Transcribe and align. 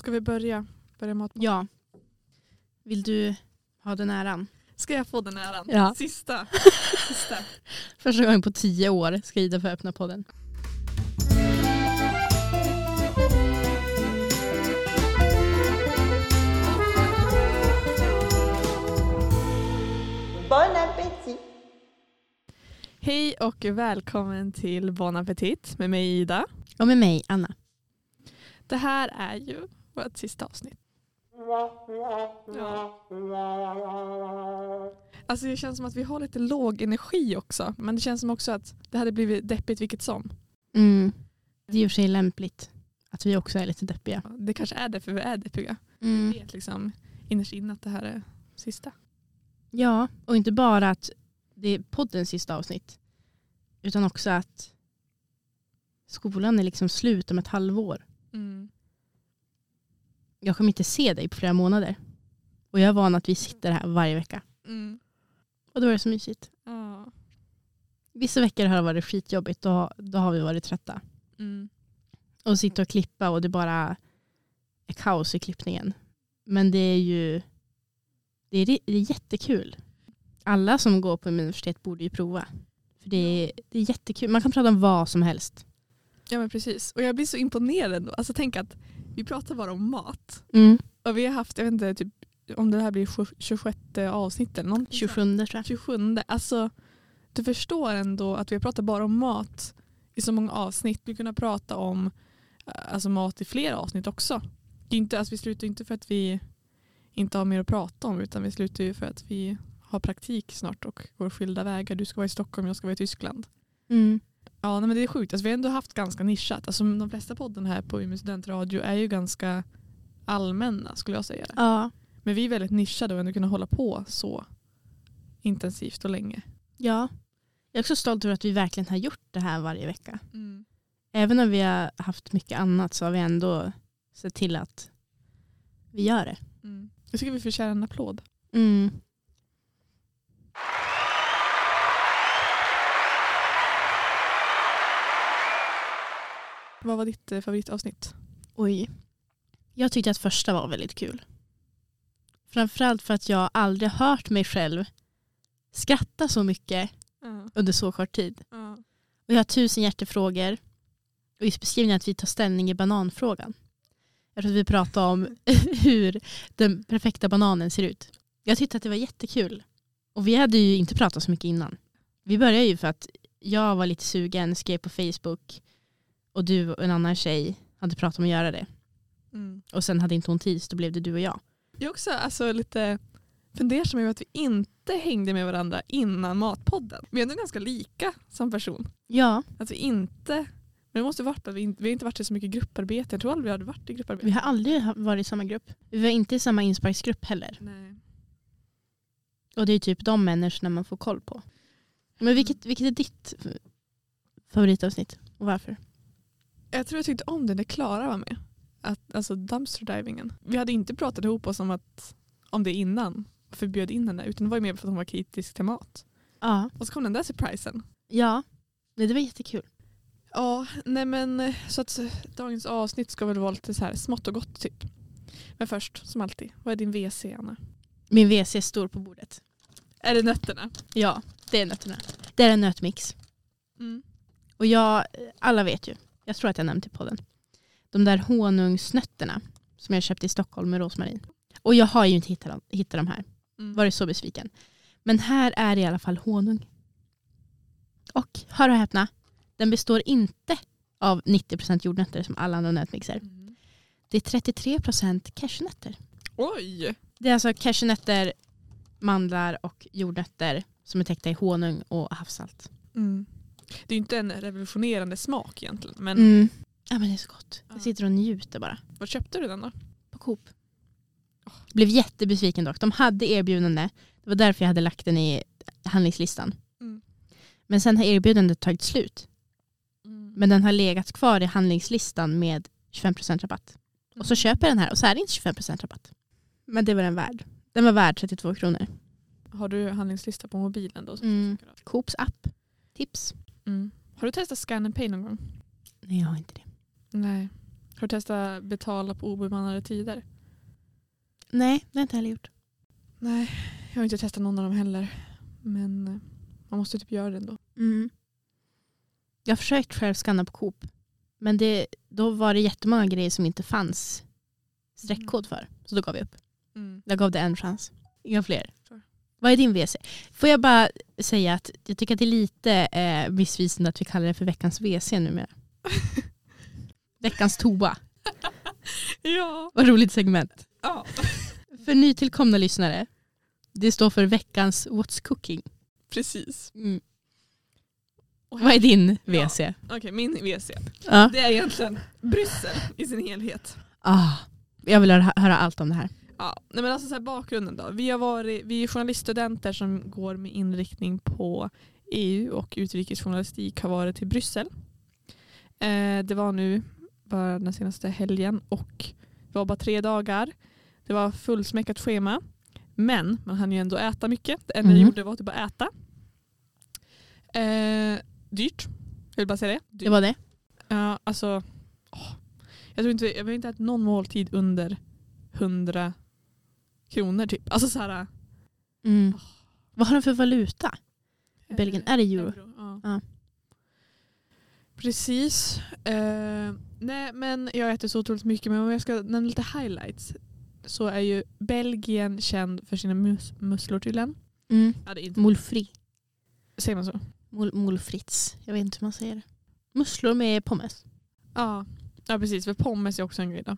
Ska 0.00 0.10
vi 0.10 0.20
börja? 0.20 0.66
Börja 0.98 1.14
mat? 1.14 1.30
Ja. 1.34 1.66
Vill 2.84 3.02
du 3.02 3.34
ha 3.84 3.96
den 3.96 4.10
äran? 4.10 4.46
Ska 4.76 4.94
jag 4.94 5.06
få 5.06 5.20
den 5.20 5.36
äran? 5.36 5.64
Ja. 5.68 5.94
Sista. 5.94 6.46
Sista. 7.08 7.36
Första 7.98 8.24
gången 8.24 8.42
på 8.42 8.52
tio 8.52 8.88
år 8.88 9.20
ska 9.24 9.40
Ida 9.40 9.60
få 9.60 9.68
öppna 9.68 9.92
podden. 9.92 10.24
Bon 20.48 20.76
appétit 20.76 21.40
Hej 23.00 23.34
och 23.40 23.64
välkommen 23.64 24.52
till 24.52 24.92
Bon 24.92 25.16
Appetit 25.16 25.78
med 25.78 25.90
mig 25.90 26.20
Ida. 26.20 26.46
Och 26.78 26.86
med 26.86 26.98
mig, 26.98 27.22
Anna. 27.28 27.54
Det 28.66 28.76
här 28.76 29.12
är 29.18 29.36
ju 29.36 29.68
vårt 29.94 30.16
sista 30.16 30.44
avsnitt. 30.44 30.78
Ja. 31.32 31.86
Alltså 35.26 35.46
det 35.46 35.56
känns 35.56 35.76
som 35.76 35.86
att 35.86 35.96
vi 35.96 36.02
har 36.02 36.20
lite 36.20 36.38
låg 36.38 36.82
energi 36.82 37.36
också. 37.36 37.74
Men 37.78 37.94
det 37.94 38.00
känns 38.00 38.20
som 38.20 38.30
också 38.30 38.52
att 38.52 38.74
det 38.90 38.98
hade 38.98 39.12
blivit 39.12 39.48
deppigt 39.48 39.80
vilket 39.80 40.02
som. 40.02 40.30
Mm. 40.74 41.12
Det 41.66 41.78
är 41.78 41.88
för 41.88 41.94
sig 41.94 42.08
lämpligt 42.08 42.70
att 43.10 43.26
vi 43.26 43.36
också 43.36 43.58
är 43.58 43.66
lite 43.66 43.84
deppiga. 43.84 44.22
Det 44.38 44.54
kanske 44.54 44.74
är 44.74 44.88
därför 44.88 45.12
vi 45.12 45.20
är 45.20 45.36
deppiga. 45.36 45.76
Mm. 46.00 46.30
Vi 46.30 46.38
vet 46.38 46.52
liksom 46.52 46.92
innerst 47.28 47.52
inne 47.52 47.72
att 47.72 47.82
det 47.82 47.90
här 47.90 48.02
är 48.02 48.22
sista. 48.56 48.92
Ja, 49.70 50.08
och 50.24 50.36
inte 50.36 50.52
bara 50.52 50.90
att 50.90 51.10
det 51.54 51.68
är 51.68 51.82
poddens 51.90 52.28
sista 52.28 52.56
avsnitt. 52.56 52.98
Utan 53.82 54.04
också 54.04 54.30
att 54.30 54.74
skolan 56.06 56.58
är 56.58 56.62
liksom 56.62 56.88
slut 56.88 57.30
om 57.30 57.38
ett 57.38 57.48
halvår. 57.48 58.06
Jag 60.40 60.56
kommer 60.56 60.68
inte 60.68 60.84
se 60.84 61.14
dig 61.14 61.28
på 61.28 61.36
flera 61.36 61.52
månader. 61.52 61.96
Och 62.70 62.80
jag 62.80 62.88
är 62.88 62.92
van 62.92 63.14
att 63.14 63.28
vi 63.28 63.34
sitter 63.34 63.72
här 63.72 63.86
varje 63.86 64.14
vecka. 64.14 64.42
Mm. 64.66 64.98
Och 65.74 65.80
då 65.80 65.86
är 65.86 65.92
det 65.92 65.98
så 65.98 66.08
mysigt. 66.08 66.50
Ja. 66.64 67.12
Vissa 68.12 68.40
veckor 68.40 68.66
har 68.66 68.76
det 68.76 68.82
varit 68.82 69.04
skitjobbigt. 69.04 69.62
Då, 69.62 69.90
då 69.96 70.18
har 70.18 70.32
vi 70.32 70.40
varit 70.40 70.64
trötta. 70.64 71.00
Mm. 71.38 71.68
Och 72.44 72.58
sitta 72.58 72.82
och 72.82 72.88
klippa 72.88 73.28
och 73.28 73.40
det 73.40 73.48
bara 73.48 73.96
är 74.86 74.94
kaos 74.94 75.34
i 75.34 75.38
klippningen. 75.38 75.92
Men 76.44 76.70
det 76.70 76.78
är 76.78 76.98
ju 76.98 77.42
det 78.50 78.58
är, 78.58 78.66
det 78.66 78.92
är 78.92 79.10
jättekul. 79.10 79.76
Alla 80.44 80.78
som 80.78 81.00
går 81.00 81.16
på 81.16 81.28
universitet 81.28 81.82
borde 81.82 82.04
ju 82.04 82.10
prova. 82.10 82.46
För 83.02 83.10
det 83.10 83.16
är, 83.16 83.52
det 83.70 83.78
är 83.78 83.88
jättekul. 83.90 84.30
Man 84.30 84.42
kan 84.42 84.52
prata 84.52 84.68
om 84.68 84.80
vad 84.80 85.08
som 85.08 85.22
helst. 85.22 85.66
Ja 86.28 86.38
men 86.38 86.50
precis. 86.50 86.92
Och 86.92 87.02
jag 87.02 87.14
blir 87.14 87.26
så 87.26 87.36
imponerad. 87.36 88.10
Alltså 88.16 88.32
tänk 88.32 88.56
att 88.56 88.76
vi 89.14 89.24
pratar 89.24 89.54
bara 89.54 89.72
om 89.72 89.90
mat. 89.90 90.44
Mm. 90.52 90.78
Och 91.02 91.18
vi 91.18 91.26
har 91.26 91.32
haft, 91.32 91.58
jag 91.58 91.64
vet 91.64 91.72
inte, 91.72 91.94
typ, 91.94 92.14
om 92.56 92.70
det 92.70 92.80
här 92.80 92.90
blir 92.90 93.08
26 93.38 93.78
avsnitt 93.98 94.58
eller 94.58 94.68
någonting. 94.68 94.98
27 94.98 95.36
tror 95.36 95.48
jag. 95.52 95.66
27. 95.66 96.16
Alltså 96.26 96.70
du 97.32 97.44
förstår 97.44 97.90
ändå 97.90 98.36
att 98.36 98.52
vi 98.52 98.56
har 98.56 98.60
pratat 98.60 98.84
bara 98.84 99.04
om 99.04 99.18
mat 99.18 99.74
i 100.14 100.20
så 100.20 100.32
många 100.32 100.52
avsnitt. 100.52 101.00
Vi 101.04 101.14
kunna 101.14 101.32
prata 101.32 101.76
om 101.76 102.10
eh, 102.66 102.92
alltså, 102.94 103.08
mat 103.08 103.40
i 103.40 103.44
flera 103.44 103.76
avsnitt 103.76 104.06
också. 104.06 104.42
Det 104.88 104.96
är 104.96 104.98
inte, 104.98 105.18
alltså, 105.18 105.30
vi 105.30 105.38
slutar 105.38 105.66
inte 105.66 105.84
för 105.84 105.94
att 105.94 106.10
vi 106.10 106.40
inte 107.12 107.38
har 107.38 107.44
mer 107.44 107.60
att 107.60 107.66
prata 107.66 108.08
om 108.08 108.20
utan 108.20 108.42
vi 108.42 108.50
slutar 108.50 108.84
ju 108.84 108.94
för 108.94 109.06
att 109.06 109.24
vi 109.28 109.56
har 109.80 110.00
praktik 110.00 110.52
snart 110.52 110.84
och 110.84 111.00
går 111.18 111.30
skilda 111.30 111.64
vägar. 111.64 111.96
Du 111.96 112.04
ska 112.04 112.20
vara 112.20 112.26
i 112.26 112.28
Stockholm, 112.28 112.66
jag 112.66 112.76
ska 112.76 112.86
vara 112.86 112.92
i 112.92 112.96
Tyskland. 112.96 113.46
Mm. 113.90 114.20
Ja, 114.60 114.80
nej, 114.80 114.86
men 114.88 114.96
det 114.96 115.02
är 115.02 115.06
sjukt. 115.06 115.32
Alltså, 115.32 115.44
vi 115.44 115.50
har 115.50 115.54
ändå 115.54 115.68
haft 115.68 115.94
ganska 115.94 116.24
nischat. 116.24 116.66
Alltså, 116.66 116.84
de 116.84 117.10
flesta 117.10 117.34
podden 117.34 117.66
här 117.66 117.82
på 117.82 118.02
Umeå 118.02 118.18
studentradio 118.18 118.80
är 118.80 118.94
ju 118.94 119.08
ganska 119.08 119.64
allmänna 120.24 120.96
skulle 120.96 121.16
jag 121.16 121.24
säga. 121.24 121.46
Ja. 121.56 121.90
Men 122.22 122.34
vi 122.34 122.44
är 122.44 122.48
väldigt 122.48 122.70
nischade 122.70 123.14
och 123.14 123.20
ändå 123.20 123.32
kunna 123.32 123.46
hålla 123.46 123.66
på 123.66 124.04
så 124.08 124.44
intensivt 125.42 126.04
och 126.04 126.10
länge. 126.10 126.42
ja. 126.76 127.08
Jag 127.72 127.78
är 127.78 127.82
också 127.82 127.96
stolt 127.96 128.24
över 128.24 128.34
att 128.34 128.44
vi 128.44 128.50
verkligen 128.50 128.88
har 128.88 128.96
gjort 128.96 129.20
det 129.30 129.40
här 129.40 129.60
varje 129.60 129.86
vecka. 129.86 130.18
Även 131.12 131.38
om 131.40 131.50
vi 131.50 131.60
har 131.60 131.90
haft 131.96 132.32
mycket 132.32 132.58
annat 132.60 132.94
så 132.94 133.04
har 133.04 133.12
vi 133.12 133.18
ändå 133.18 133.72
sett 134.14 134.34
till 134.34 134.56
att 134.56 134.90
vi 135.92 136.02
gör 136.02 136.24
det. 136.24 136.36
Mm. 136.64 136.90
Jag 137.10 137.20
tycker 137.20 137.32
vi 137.32 137.40
förtjänar 137.40 137.70
en 137.70 137.84
applåd. 137.84 138.22
Mm. 138.52 138.90
Vad 146.82 146.96
var 146.96 147.04
ditt 147.04 147.32
eh, 147.32 147.40
favoritavsnitt? 147.40 148.14
Oj. 148.54 148.90
Jag 149.74 149.92
tyckte 149.92 150.10
att 150.10 150.18
första 150.18 150.52
var 150.52 150.68
väldigt 150.68 150.94
kul. 150.94 151.22
Framförallt 152.46 153.02
för 153.02 153.14
att 153.14 153.28
jag 153.28 153.50
aldrig 153.54 153.90
hört 153.90 154.30
mig 154.30 154.44
själv 154.44 154.84
skratta 155.72 156.28
så 156.28 156.42
mycket 156.42 156.90
under 157.54 157.72
så 157.72 157.92
kort 157.92 158.12
tid. 158.12 158.42
Och 159.26 159.34
jag 159.34 159.38
har 159.38 159.44
tusen 159.44 159.82
hjärtefrågor. 159.82 160.58
Och 161.40 161.46
i 161.46 161.52
beskrivningen 161.60 161.96
att 161.96 162.08
vi 162.08 162.14
tar 162.14 162.26
ställning 162.26 162.70
i 162.70 162.74
bananfrågan. 162.74 163.54
Jag 164.34 164.42
tror 164.42 164.52
att 164.52 164.56
vi 164.56 164.64
pratar 164.64 165.06
om 165.06 165.36
hur 165.82 166.20
den 166.56 166.84
perfekta 166.84 167.28
bananen 167.28 167.70
ser 167.70 167.82
ut. 167.82 168.12
Jag 168.42 168.58
tyckte 168.58 168.76
att 168.76 168.82
det 168.82 168.88
var 168.88 168.96
jättekul. 168.96 169.62
Och 170.12 170.28
vi 170.28 170.34
hade 170.34 170.58
ju 170.58 170.76
inte 170.76 170.94
pratat 170.94 171.22
så 171.22 171.30
mycket 171.30 171.44
innan. 171.44 171.76
Vi 172.24 172.38
började 172.38 172.64
ju 172.64 172.76
för 172.76 172.88
att 172.88 173.08
jag 173.38 173.76
var 173.76 173.86
lite 173.86 174.04
sugen, 174.04 174.54
skrev 174.54 174.78
på 174.78 174.88
Facebook 174.88 175.62
och 176.32 176.44
du 176.44 176.72
och 176.72 176.84
en 176.84 176.90
annan 176.90 177.16
tjej 177.16 177.56
hade 177.76 177.96
pratat 177.96 178.18
om 178.18 178.24
att 178.24 178.30
göra 178.30 178.50
det. 178.50 178.66
Mm. 179.32 179.62
Och 179.72 179.84
sen 179.84 180.00
hade 180.00 180.14
inte 180.14 180.30
hon 180.30 180.38
tid 180.38 180.62
så 180.62 180.70
då 180.70 180.76
blev 180.76 180.92
det 180.92 181.00
du 181.00 181.12
och 181.12 181.20
jag. 181.20 181.40
Jag 181.72 181.86
är 181.86 181.90
också 181.90 182.10
alltså, 182.10 182.52
lite 182.52 182.98
fundersam 183.56 184.00
över 184.00 184.10
att 184.10 184.20
vi 184.20 184.26
inte 184.32 184.92
hängde 184.94 185.32
med 185.32 185.46
varandra 185.46 185.82
innan 185.86 186.38
Matpodden. 186.38 187.04
Vi 187.10 187.20
är 187.20 187.22
ändå 187.22 187.34
ganska 187.34 187.58
lika 187.58 188.12
som 188.28 188.50
person. 188.50 188.88
Ja, 189.06 189.42
Att 189.58 189.70
vi 189.70 189.74
inte, 189.74 190.34
men 190.92 191.02
det 191.02 191.02
måste 191.02 191.22
varit 191.22 191.48
att 191.48 191.54
vi, 191.54 191.60
inte, 191.60 191.82
vi 191.82 191.88
har 191.88 191.92
inte 191.92 192.04
varit 192.04 192.20
i 192.20 192.24
så 192.24 192.32
mycket 192.32 192.50
grupparbete. 192.50 193.14
Jag 193.14 193.20
tror 193.20 193.32
aldrig 193.32 193.44
vi 193.44 193.50
hade 193.50 193.64
varit 193.64 193.90
i 193.90 193.94
grupparbete. 193.94 194.26
vi 194.26 194.32
har 194.32 194.40
aldrig 194.40 194.82
varit 194.96 195.20
i 195.20 195.24
samma 195.24 195.44
grupp. 195.44 195.70
Vi 195.90 196.02
var 196.02 196.08
inte 196.08 196.34
i 196.34 196.38
samma 196.38 196.62
insparksgrupp 196.62 197.24
heller. 197.24 197.58
Nej. 197.60 197.96
Och 199.56 199.66
det 199.66 199.72
är 199.72 199.78
typ 199.78 200.04
de 200.04 200.24
människorna 200.24 200.70
man 200.70 200.84
får 200.84 200.96
koll 200.96 201.20
på. 201.20 201.42
Men 202.18 202.34
vilket, 202.34 202.66
vilket 202.66 202.86
är 202.86 202.90
ditt 202.90 203.34
favoritavsnitt 204.52 205.18
och 205.38 205.46
varför? 205.46 205.76
Jag 206.70 206.86
tror 206.86 206.98
jag 206.98 207.04
tyckte 207.06 207.24
om 207.26 207.46
det 207.46 207.54
när 207.54 207.64
Klara 207.64 208.06
var 208.06 208.16
med. 208.16 208.36
Att, 208.80 209.14
alltså 209.14 209.34
dumpster 209.36 209.84
divingen. 209.86 210.32
Vi 210.40 210.56
hade 210.56 210.72
inte 210.72 210.94
pratat 210.94 211.24
ihop 211.24 211.46
oss 211.46 211.60
om, 211.60 211.70
att, 211.70 212.14
om 212.50 212.62
det 212.62 212.72
innan. 212.72 213.24
Varför 213.50 213.66
vi 213.66 213.72
bjöd 213.72 213.90
in 213.90 214.08
henne. 214.08 214.24
Utan 214.24 214.44
det 214.44 214.50
var 214.50 214.56
ju 214.56 214.60
mer 214.60 214.74
för 214.74 214.78
att 214.78 214.90
hon 214.90 214.96
var 214.96 215.04
kritisk 215.04 215.54
till 215.54 215.64
mat. 215.64 216.04
Ja, 216.40 216.70
Och 216.78 216.86
så 216.86 216.92
kom 216.92 217.02
den 217.02 217.12
där 217.12 217.22
surprisen. 217.22 217.82
ja. 218.08 218.42
Nej, 218.96 219.06
det 219.06 219.14
var 219.14 219.20
jättekul. 219.20 219.62
Ja, 220.32 220.66
nej 220.84 221.04
men 221.04 221.40
eh, 221.40 221.54
så 221.68 221.80
att 221.80 221.98
eh, 221.98 222.06
dagens 222.36 222.66
avsnitt 222.66 223.10
ska 223.10 223.26
väl 223.26 223.38
vara 223.38 223.50
lite 223.50 223.74
så 223.74 223.84
här 223.84 223.94
smått 223.94 224.28
och 224.28 224.34
gott 224.34 224.60
typ. 224.60 224.84
Men 225.58 225.66
först, 225.68 226.06
som 226.06 226.20
alltid, 226.20 226.52
vad 226.62 226.72
är 226.72 226.76
din 226.76 226.90
WC 226.90 227.24
Anna? 227.38 227.56
Min 228.08 228.28
WC 228.28 228.54
är 228.56 228.60
stor 228.60 228.88
på 228.88 228.98
bordet. 228.98 229.42
Är 230.00 230.14
det 230.14 230.22
nötterna? 230.22 230.70
Ja, 230.94 231.22
det 231.50 231.60
är 231.60 231.66
nötterna. 231.66 231.96
Det 232.34 232.42
är 232.44 232.50
en 232.50 232.60
nötmix. 232.60 233.16
Mm. 233.78 234.02
Och 234.56 234.66
jag, 234.66 235.04
alla 235.38 235.62
vet 235.64 235.88
ju, 235.88 235.94
jag 236.30 236.36
tror 236.36 236.50
att 236.50 236.58
jag 236.58 236.64
nämnt 236.66 236.86
i 236.86 236.88
podden, 236.88 237.16
de 237.90 238.04
där 238.04 238.18
honungsnötterna 238.18 239.40
som 239.76 239.94
jag 239.94 240.02
köpte 240.02 240.26
i 240.26 240.28
Stockholm 240.28 240.70
med 240.70 240.80
rosmarin. 240.80 241.26
Och 241.62 241.74
jag 241.74 241.86
har 241.86 242.04
ju 242.06 242.14
inte 242.14 242.28
hittat 242.28 242.52
dem, 242.52 242.60
hittat 242.68 242.98
dem 242.98 243.06
här, 243.06 243.24
Mm. 243.58 243.74
varit 243.74 243.94
så 243.94 244.06
besviken. 244.06 244.50
Men 245.02 245.18
här 245.18 245.54
är 245.56 245.76
i 245.76 245.84
alla 245.84 245.98
fall 245.98 246.16
honung. 246.16 246.66
Och 248.14 248.40
hör 248.48 248.68
och 248.68 248.76
häpna, 248.76 249.08
den 249.56 249.70
består 249.70 250.02
inte 250.06 250.58
av 250.98 251.22
90% 251.24 251.84
jordnötter 251.84 252.22
som 252.22 252.34
alla 252.38 252.56
andra 252.56 252.72
nötmixer. 252.72 253.16
Mm. 253.16 253.56
Det 254.08 254.16
är 254.16 254.40
33% 254.40 255.30
cashewnötter. 255.34 255.96
Oj! 256.36 256.94
Det 257.18 257.28
är 257.28 257.32
alltså 257.34 257.52
cashewnötter, 257.54 258.32
mandlar 258.98 259.58
och 259.66 259.86
jordnötter 259.92 260.64
som 260.84 261.00
är 261.00 261.04
täckta 261.04 261.30
i 261.30 261.32
honung 261.32 261.82
och 261.88 262.14
havssalt. 262.14 262.70
Mm. 262.94 263.26
Det 263.86 263.94
är 263.94 263.96
ju 263.96 264.02
inte 264.02 264.18
en 264.18 264.32
revolutionerande 264.32 265.16
smak 265.16 265.62
egentligen. 265.62 265.96
Men 265.98 266.18
Mm. 266.18 266.48
Ja 266.90 266.98
men 266.98 267.08
det 267.08 267.14
är 267.14 267.18
så 267.18 267.32
gott. 267.32 267.62
Ja. 267.68 267.74
Jag 267.74 267.82
sitter 267.82 268.04
och 268.04 268.12
njuter 268.12 268.58
bara. 268.58 268.78
vad 268.98 269.08
köpte 269.08 269.38
du 269.38 269.48
den 269.48 269.60
då? 269.60 269.70
På 270.10 270.18
Coop. 270.18 270.48
Blev 271.74 271.88
jättebesviken 271.88 272.64
dock. 272.64 272.80
De 272.80 272.90
hade 272.92 273.26
erbjudande. 273.30 273.88
Det 274.24 274.30
var 274.30 274.34
därför 274.34 274.64
jag 274.64 274.68
hade 274.68 274.80
lagt 274.80 275.04
den 275.04 275.18
i 275.18 275.42
handlingslistan. 275.84 276.54
Mm. 276.80 277.00
Men 277.66 277.80
sen 277.80 277.96
har 277.96 278.04
erbjudandet 278.04 278.60
tagit 278.60 278.82
slut. 278.82 279.28
Men 280.36 280.48
den 280.48 280.62
har 280.62 280.72
legat 280.72 281.12
kvar 281.12 281.40
i 281.40 281.44
handlingslistan 281.44 282.38
med 282.38 282.68
25% 282.92 283.38
rabatt. 283.38 283.76
Och 284.18 284.26
så 284.26 284.34
köper 284.34 284.66
jag 284.66 284.70
den 284.70 284.78
här 284.78 284.90
och 284.90 284.98
så 284.98 285.06
är 285.06 285.14
det 285.14 285.20
inte 285.20 285.32
25% 285.32 285.80
rabatt. 285.82 286.12
Men 286.66 286.84
det 286.84 286.94
var 286.94 287.02
den 287.02 287.14
värd. 287.14 287.44
Den 287.72 287.84
var 287.84 287.92
värd 287.92 288.16
32 288.16 288.54
kronor. 288.54 288.86
Har 289.52 289.68
du 289.68 289.88
handlingslista 289.88 290.48
på 290.48 290.58
mobilen 290.58 291.04
då? 291.04 291.16
Mm. 291.22 291.58
Coops 291.84 292.14
app. 292.18 292.46
Tips. 292.96 293.34
Mm. 293.70 293.90
Har 294.16 294.26
du 294.26 294.32
testat 294.32 294.58
Scan 294.58 294.86
and 294.86 294.94
Pay 294.94 295.08
någon 295.08 295.22
gång? 295.22 295.38
Nej 296.00 296.20
jag 296.20 296.28
har 296.28 296.36
inte 296.36 296.54
det. 296.54 296.62
Nej. 297.18 297.48
Har 297.94 298.00
du 298.00 298.08
testat 298.08 298.64
betala 298.64 299.14
på 299.14 299.32
obemannade 299.32 299.82
tider? 299.82 300.24
Nej, 301.50 301.78
det 301.78 301.98
har 301.98 302.00
jag 302.00 302.04
inte 302.04 302.16
heller 302.16 302.30
gjort. 302.30 302.50
Nej, 303.18 303.50
jag 303.90 304.00
har 304.00 304.04
inte 304.04 304.18
testat 304.18 304.42
någon 304.42 304.58
av 304.58 304.64
dem 304.64 304.72
heller. 304.72 305.26
Men 305.62 306.08
eh, 306.08 306.16
man 306.68 306.78
måste 306.78 306.98
typ 306.98 307.12
göra 307.12 307.30
det 307.30 307.36
ändå. 307.36 307.56
Mm. 307.76 308.10
Jag 309.44 309.52
har 309.52 309.56
försökt 309.56 309.94
själv 309.94 310.14
skanna 310.14 310.44
på 310.44 310.52
Coop. 310.52 310.86
Men 311.38 311.56
det, 311.56 311.86
då 312.08 312.30
var 312.30 312.54
det 312.54 312.60
jättemånga 312.60 313.06
grejer 313.06 313.30
som 313.30 313.46
inte 313.46 313.62
fanns 313.62 314.22
streckkod 314.94 315.46
för. 315.46 315.68
Så 315.84 315.94
då 315.94 316.00
gav 316.00 316.16
jag 316.16 316.24
upp. 316.24 316.36
Mm. 316.76 317.02
Jag 317.04 317.18
gav 317.18 317.30
det 317.30 317.38
en 317.38 317.56
chans. 317.56 317.92
Inga 318.22 318.42
fler. 318.42 318.70
Vad 319.40 319.52
är 319.52 319.56
din 319.56 319.72
WC? 319.72 319.96
Får 320.32 320.48
jag 320.48 320.60
bara 320.60 320.88
säga 321.18 321.54
att 321.54 321.70
jag 321.86 321.96
tycker 321.98 322.14
att 322.14 322.18
det 322.18 322.24
är 322.24 322.26
lite 322.26 322.72
eh, 322.72 323.30
missvisande 323.30 323.88
att 323.88 324.00
vi 324.00 324.04
kallar 324.04 324.26
det 324.26 324.34
för 324.34 324.44
veckans 324.44 324.80
WC 324.80 325.12
numera. 325.12 325.46
veckans 327.18 327.56
toa. 327.56 327.96
Ja. 329.22 329.70
Vad 329.74 329.88
roligt 329.88 330.12
segment. 330.12 330.66
ja. 330.82 331.04
För 331.84 331.94
nytillkomna 331.94 332.58
lyssnare. 332.58 333.06
Det 333.72 333.92
står 333.92 334.10
för 334.10 334.24
veckans 334.24 334.86
What's 334.86 335.22
Cooking. 335.22 335.62
Precis. 336.10 336.72
Mm. 336.74 337.00
Vad 338.48 338.72
är 338.72 338.78
din 338.78 339.18
WC? 339.24 339.60
Okej, 339.90 340.12
min 340.12 340.34
WC. 340.34 340.70
Ja. 341.06 341.30
Det 341.32 341.38
är 341.38 341.50
egentligen 341.50 341.98
Bryssel 342.20 342.76
i 342.96 343.06
sin 343.06 343.28
helhet. 343.28 343.76
Ah, 344.00 344.32
jag 344.86 345.00
vill 345.00 345.10
höra, 345.10 345.32
höra 345.36 345.56
allt 345.56 345.80
om 345.80 345.88
det 345.88 345.94
här. 345.94 346.08
Ja, 346.40 346.56
nej 346.68 346.82
men 346.82 346.92
alltså 346.92 347.08
så 347.08 347.20
bakgrunden 347.20 347.76
då. 347.76 347.90
Vi, 347.90 348.10
har 348.10 348.18
varit, 348.18 348.64
vi 348.64 348.82
är 348.82 348.88
journaliststudenter 348.88 349.72
som 349.72 350.10
går 350.10 350.36
med 350.36 350.52
inriktning 350.52 351.18
på 351.18 351.70
EU 352.12 352.52
och 352.52 352.74
utrikesjournalistik 352.76 353.80
har 353.82 353.90
varit 353.90 354.16
till 354.16 354.26
Bryssel. 354.26 354.66
Eh, 355.78 356.24
det 356.24 356.34
var 356.34 356.52
nu 356.52 356.82
bara 357.24 357.58
den 357.58 357.72
senaste 357.72 358.08
helgen 358.08 358.60
och 358.68 359.04
det 359.52 359.58
var 359.58 359.64
bara 359.64 359.76
tre 359.76 360.00
dagar. 360.00 360.52
Det 361.06 361.12
var 361.12 361.30
fullsmäckat 361.30 361.98
schema. 361.98 362.40
Men 362.94 363.38
man 363.44 363.56
hann 363.56 363.72
ju 363.72 363.78
ändå 363.78 363.96
äta 363.96 364.28
mycket. 364.28 364.60
Det 364.66 364.72
enda 364.78 364.90
Mm. 364.90 365.00
jag 365.00 365.06
gjorde 365.06 365.22
var 365.22 365.36
typ 365.36 365.48
att 365.48 365.72
äta. 365.72 365.88
Eh, 367.60 368.18
dyrt. 368.50 368.86
Jag 369.30 369.36
vill 369.36 369.46
bara 369.46 369.56
säga 369.56 369.72
det. 369.72 369.80
Dyrt. 369.96 370.04
Det 370.04 370.10
var 370.10 370.20
det. 370.20 370.34
Ja, 370.88 371.18
alltså. 371.24 371.62
åh. 372.10 372.32
Jag 372.94 373.02
tror 373.02 373.10
inte, 373.10 373.26
jag 373.36 373.44
har 373.44 373.50
inte 373.52 373.68
ätit 373.68 373.78
någon 373.78 374.02
måltid 374.02 374.48
under 374.54 374.96
100 375.52 376.12
kronor 377.10 377.46
typ. 377.46 377.72
Alltså 377.72 377.88
så 377.88 377.98
här. 377.98 378.26
Mm. 379.04 379.34
Vad 379.94 380.08
har 380.08 380.14
de 380.14 380.22
för 380.22 380.32
valuta? 380.32 380.98
I 381.68 381.74
Belgien, 381.74 382.02
är 382.06 382.16
det 382.16 382.22
euro? 382.22 382.52
ja. 382.76 383.00
Ja. 383.02 383.20
Precis. 384.96 385.80
Eh, 386.04 386.74
nej 387.00 387.32
men 387.32 387.70
jag 387.74 387.92
äter 387.92 388.08
så 388.08 388.18
otroligt 388.20 388.44
mycket 388.44 388.72
men 388.72 388.80
om 388.80 388.90
jag 388.90 389.00
ska 389.00 389.14
nämna 389.14 389.40
lite 389.40 389.64
highlights 389.78 390.32
så 390.84 391.06
är 391.06 391.20
ju 391.20 391.42
Belgien 391.58 392.40
känd 392.40 392.88
för 392.88 392.96
sina 392.96 393.14
mus 393.14 393.52
musslor 393.58 394.00
tydligen. 394.00 394.34
Mm. 394.70 394.94
Ja, 395.06 395.18
inte. 395.18 395.40
Molfri. 395.40 395.90
Säger 396.78 396.96
man 396.96 397.04
så? 397.04 397.20
Mol, 397.50 397.70
molfritz. 397.74 398.56
Jag 398.64 398.74
vet 398.74 398.80
inte 398.80 398.98
hur 399.00 399.04
man 399.04 399.12
säger 399.12 399.34
det. 399.34 399.42
Musslor 399.92 400.34
med 400.34 400.64
pommes. 400.64 401.04
Ja. 401.54 401.86
ja 402.26 402.38
precis 402.38 402.64
för 402.64 402.74
pommes 402.74 403.18
är 403.18 403.22
också 403.22 403.42
en 403.42 403.50
grej 403.50 403.62
då. 403.62 403.76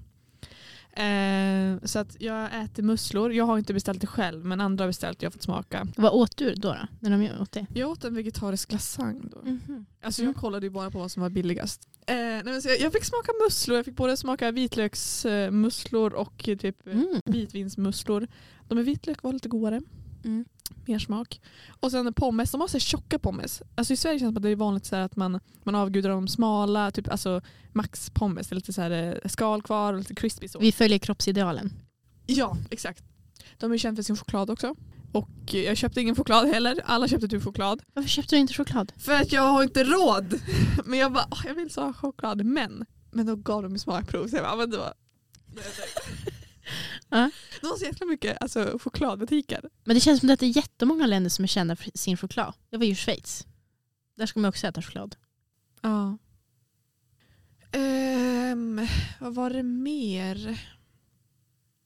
Eh, 0.96 1.78
så 1.84 1.98
att 1.98 2.16
jag 2.20 2.62
äter 2.64 2.82
musslor. 2.82 3.32
Jag 3.32 3.44
har 3.44 3.58
inte 3.58 3.74
beställt 3.74 4.00
det 4.00 4.06
själv 4.06 4.44
men 4.44 4.60
andra 4.60 4.82
har 4.82 4.88
beställt 4.88 5.16
och 5.18 5.22
jag 5.22 5.26
har 5.26 5.32
fått 5.32 5.42
smaka. 5.42 5.86
Vad 5.96 6.12
åt 6.12 6.36
du 6.36 6.54
då? 6.54 6.76
då 7.00 7.08
när 7.10 7.10
de 7.18 7.40
åt 7.42 7.52
det? 7.52 7.66
Jag 7.74 7.90
åt 7.90 8.04
en 8.04 8.14
vegetarisk 8.14 8.72
lasagne 8.72 9.20
då. 9.30 9.50
Mhm. 9.50 9.86
Alltså 10.02 10.22
Mm. 10.22 10.32
jag 10.32 10.40
kollade 10.40 10.66
ju 10.66 10.70
bara 10.70 10.90
på 10.90 10.98
vad 10.98 11.10
som 11.10 11.22
var 11.22 11.30
billigast. 11.30 11.88
Eh, 12.06 12.14
nej, 12.16 12.42
men 12.44 12.62
så 12.62 12.68
jag, 12.68 12.80
jag 12.80 12.92
fick 12.92 13.04
smaka 13.04 13.32
musslor, 13.46 13.76
jag 13.76 13.84
fick 13.84 13.96
både 13.96 14.16
smaka 14.16 14.50
vitlöksmusslor 14.50 16.12
och 16.14 16.48
eh, 16.48 16.56
typ 16.58 16.86
Mm. 16.86 17.20
vitvinsmusslor. 17.24 18.28
De 18.68 18.74
med 18.74 18.84
vitlök 18.84 19.22
var 19.22 19.32
lite 19.32 19.48
godare, 19.48 19.80
Mm. 20.24 20.44
mer 20.86 20.98
smak. 20.98 21.40
Och 21.80 21.90
sen 21.90 22.12
pommes, 22.14 22.50
de 22.50 22.60
har 22.60 22.68
så 22.68 22.78
tjocka 22.78 23.18
pommes. 23.18 23.62
Alltså 23.74 23.92
i 23.92 23.96
Sverige 23.96 24.18
känns 24.18 24.28
det 24.30 24.32
som 24.32 24.36
att 24.36 24.42
det 24.42 24.50
är 24.50 24.56
vanligt 24.56 24.86
så 24.86 24.96
att 24.96 25.16
man, 25.16 25.40
man 25.62 25.74
avgudar 25.74 26.10
de 26.10 26.28
smala, 26.28 26.90
typ 26.90 27.08
alltså 27.08 27.40
max 27.72 28.10
pommes, 28.10 28.48
det 28.48 28.52
är 28.52 28.56
lite 28.56 28.72
så 28.72 28.82
här 28.82 28.90
eh, 29.24 29.28
skal 29.28 29.62
kvar 29.62 29.92
och 29.92 29.98
lite 29.98 30.14
crispy 30.14 30.48
så. 30.48 30.58
Vi 30.58 30.72
följer 30.72 30.98
kroppsidealen. 30.98 31.72
Ja, 32.26 32.56
exakt. 32.70 33.04
De 33.58 33.72
är 33.72 33.78
kända 33.78 33.96
för 33.96 34.02
sin 34.02 34.16
choklad 34.16 34.50
också. 34.50 34.74
Och 35.12 35.54
jag 35.54 35.76
köpte 35.76 36.00
ingen 36.00 36.14
choklad 36.16 36.46
heller, 36.48 36.80
alla 36.84 37.08
köpte 37.08 37.28
typ 37.28 37.44
choklad. 37.44 37.82
Varför 37.94 38.08
köpte 38.08 38.36
du 38.36 38.40
inte 38.40 38.54
choklad? 38.54 38.92
För 38.96 39.12
att 39.12 39.32
jag 39.32 39.42
har 39.42 39.62
inte 39.62 39.84
råd. 39.84 40.40
Men 40.84 40.98
jag 40.98 41.12
bara, 41.12 41.26
"Åh, 41.30 41.40
jag 41.46 41.54
vill 41.54 41.70
så 41.70 41.80
ha 41.84 41.92
choklad. 41.92 42.44
Men, 42.44 42.86
men 43.10 43.26
då 43.26 43.36
gav 43.36 43.62
de 43.62 43.68
mig 43.68 43.78
smakprov. 43.78 44.28
Så 44.28 44.36
jag 44.36 44.44
bara, 44.44 44.56
men 44.56 44.70
det 44.70 44.78
var... 44.78 44.94
Ja. 47.08 47.30
De 47.60 47.66
har 47.66 47.76
så 47.76 47.84
jäkla 47.84 48.06
mycket 48.06 48.36
alltså, 48.40 48.78
chokladbutiker. 48.82 49.68
Men 49.84 49.94
det 49.94 50.00
känns 50.00 50.20
som 50.20 50.30
att 50.30 50.40
det 50.40 50.46
är 50.46 50.56
jättemånga 50.56 51.06
länder 51.06 51.30
som 51.30 51.42
är 51.42 51.48
kända 51.48 51.76
för 51.76 51.90
sin 51.94 52.16
choklad. 52.16 52.54
Jag 52.70 52.78
var 52.78 52.86
ju 52.86 52.92
i 52.92 52.96
Schweiz. 52.96 53.46
Där 54.16 54.26
ska 54.26 54.40
man 54.40 54.48
också 54.48 54.66
äta 54.66 54.82
choklad. 54.82 55.16
Ja. 55.80 56.18
Ehm, 57.72 58.86
vad 59.20 59.34
var 59.34 59.50
det 59.50 59.62
mer? 59.62 60.60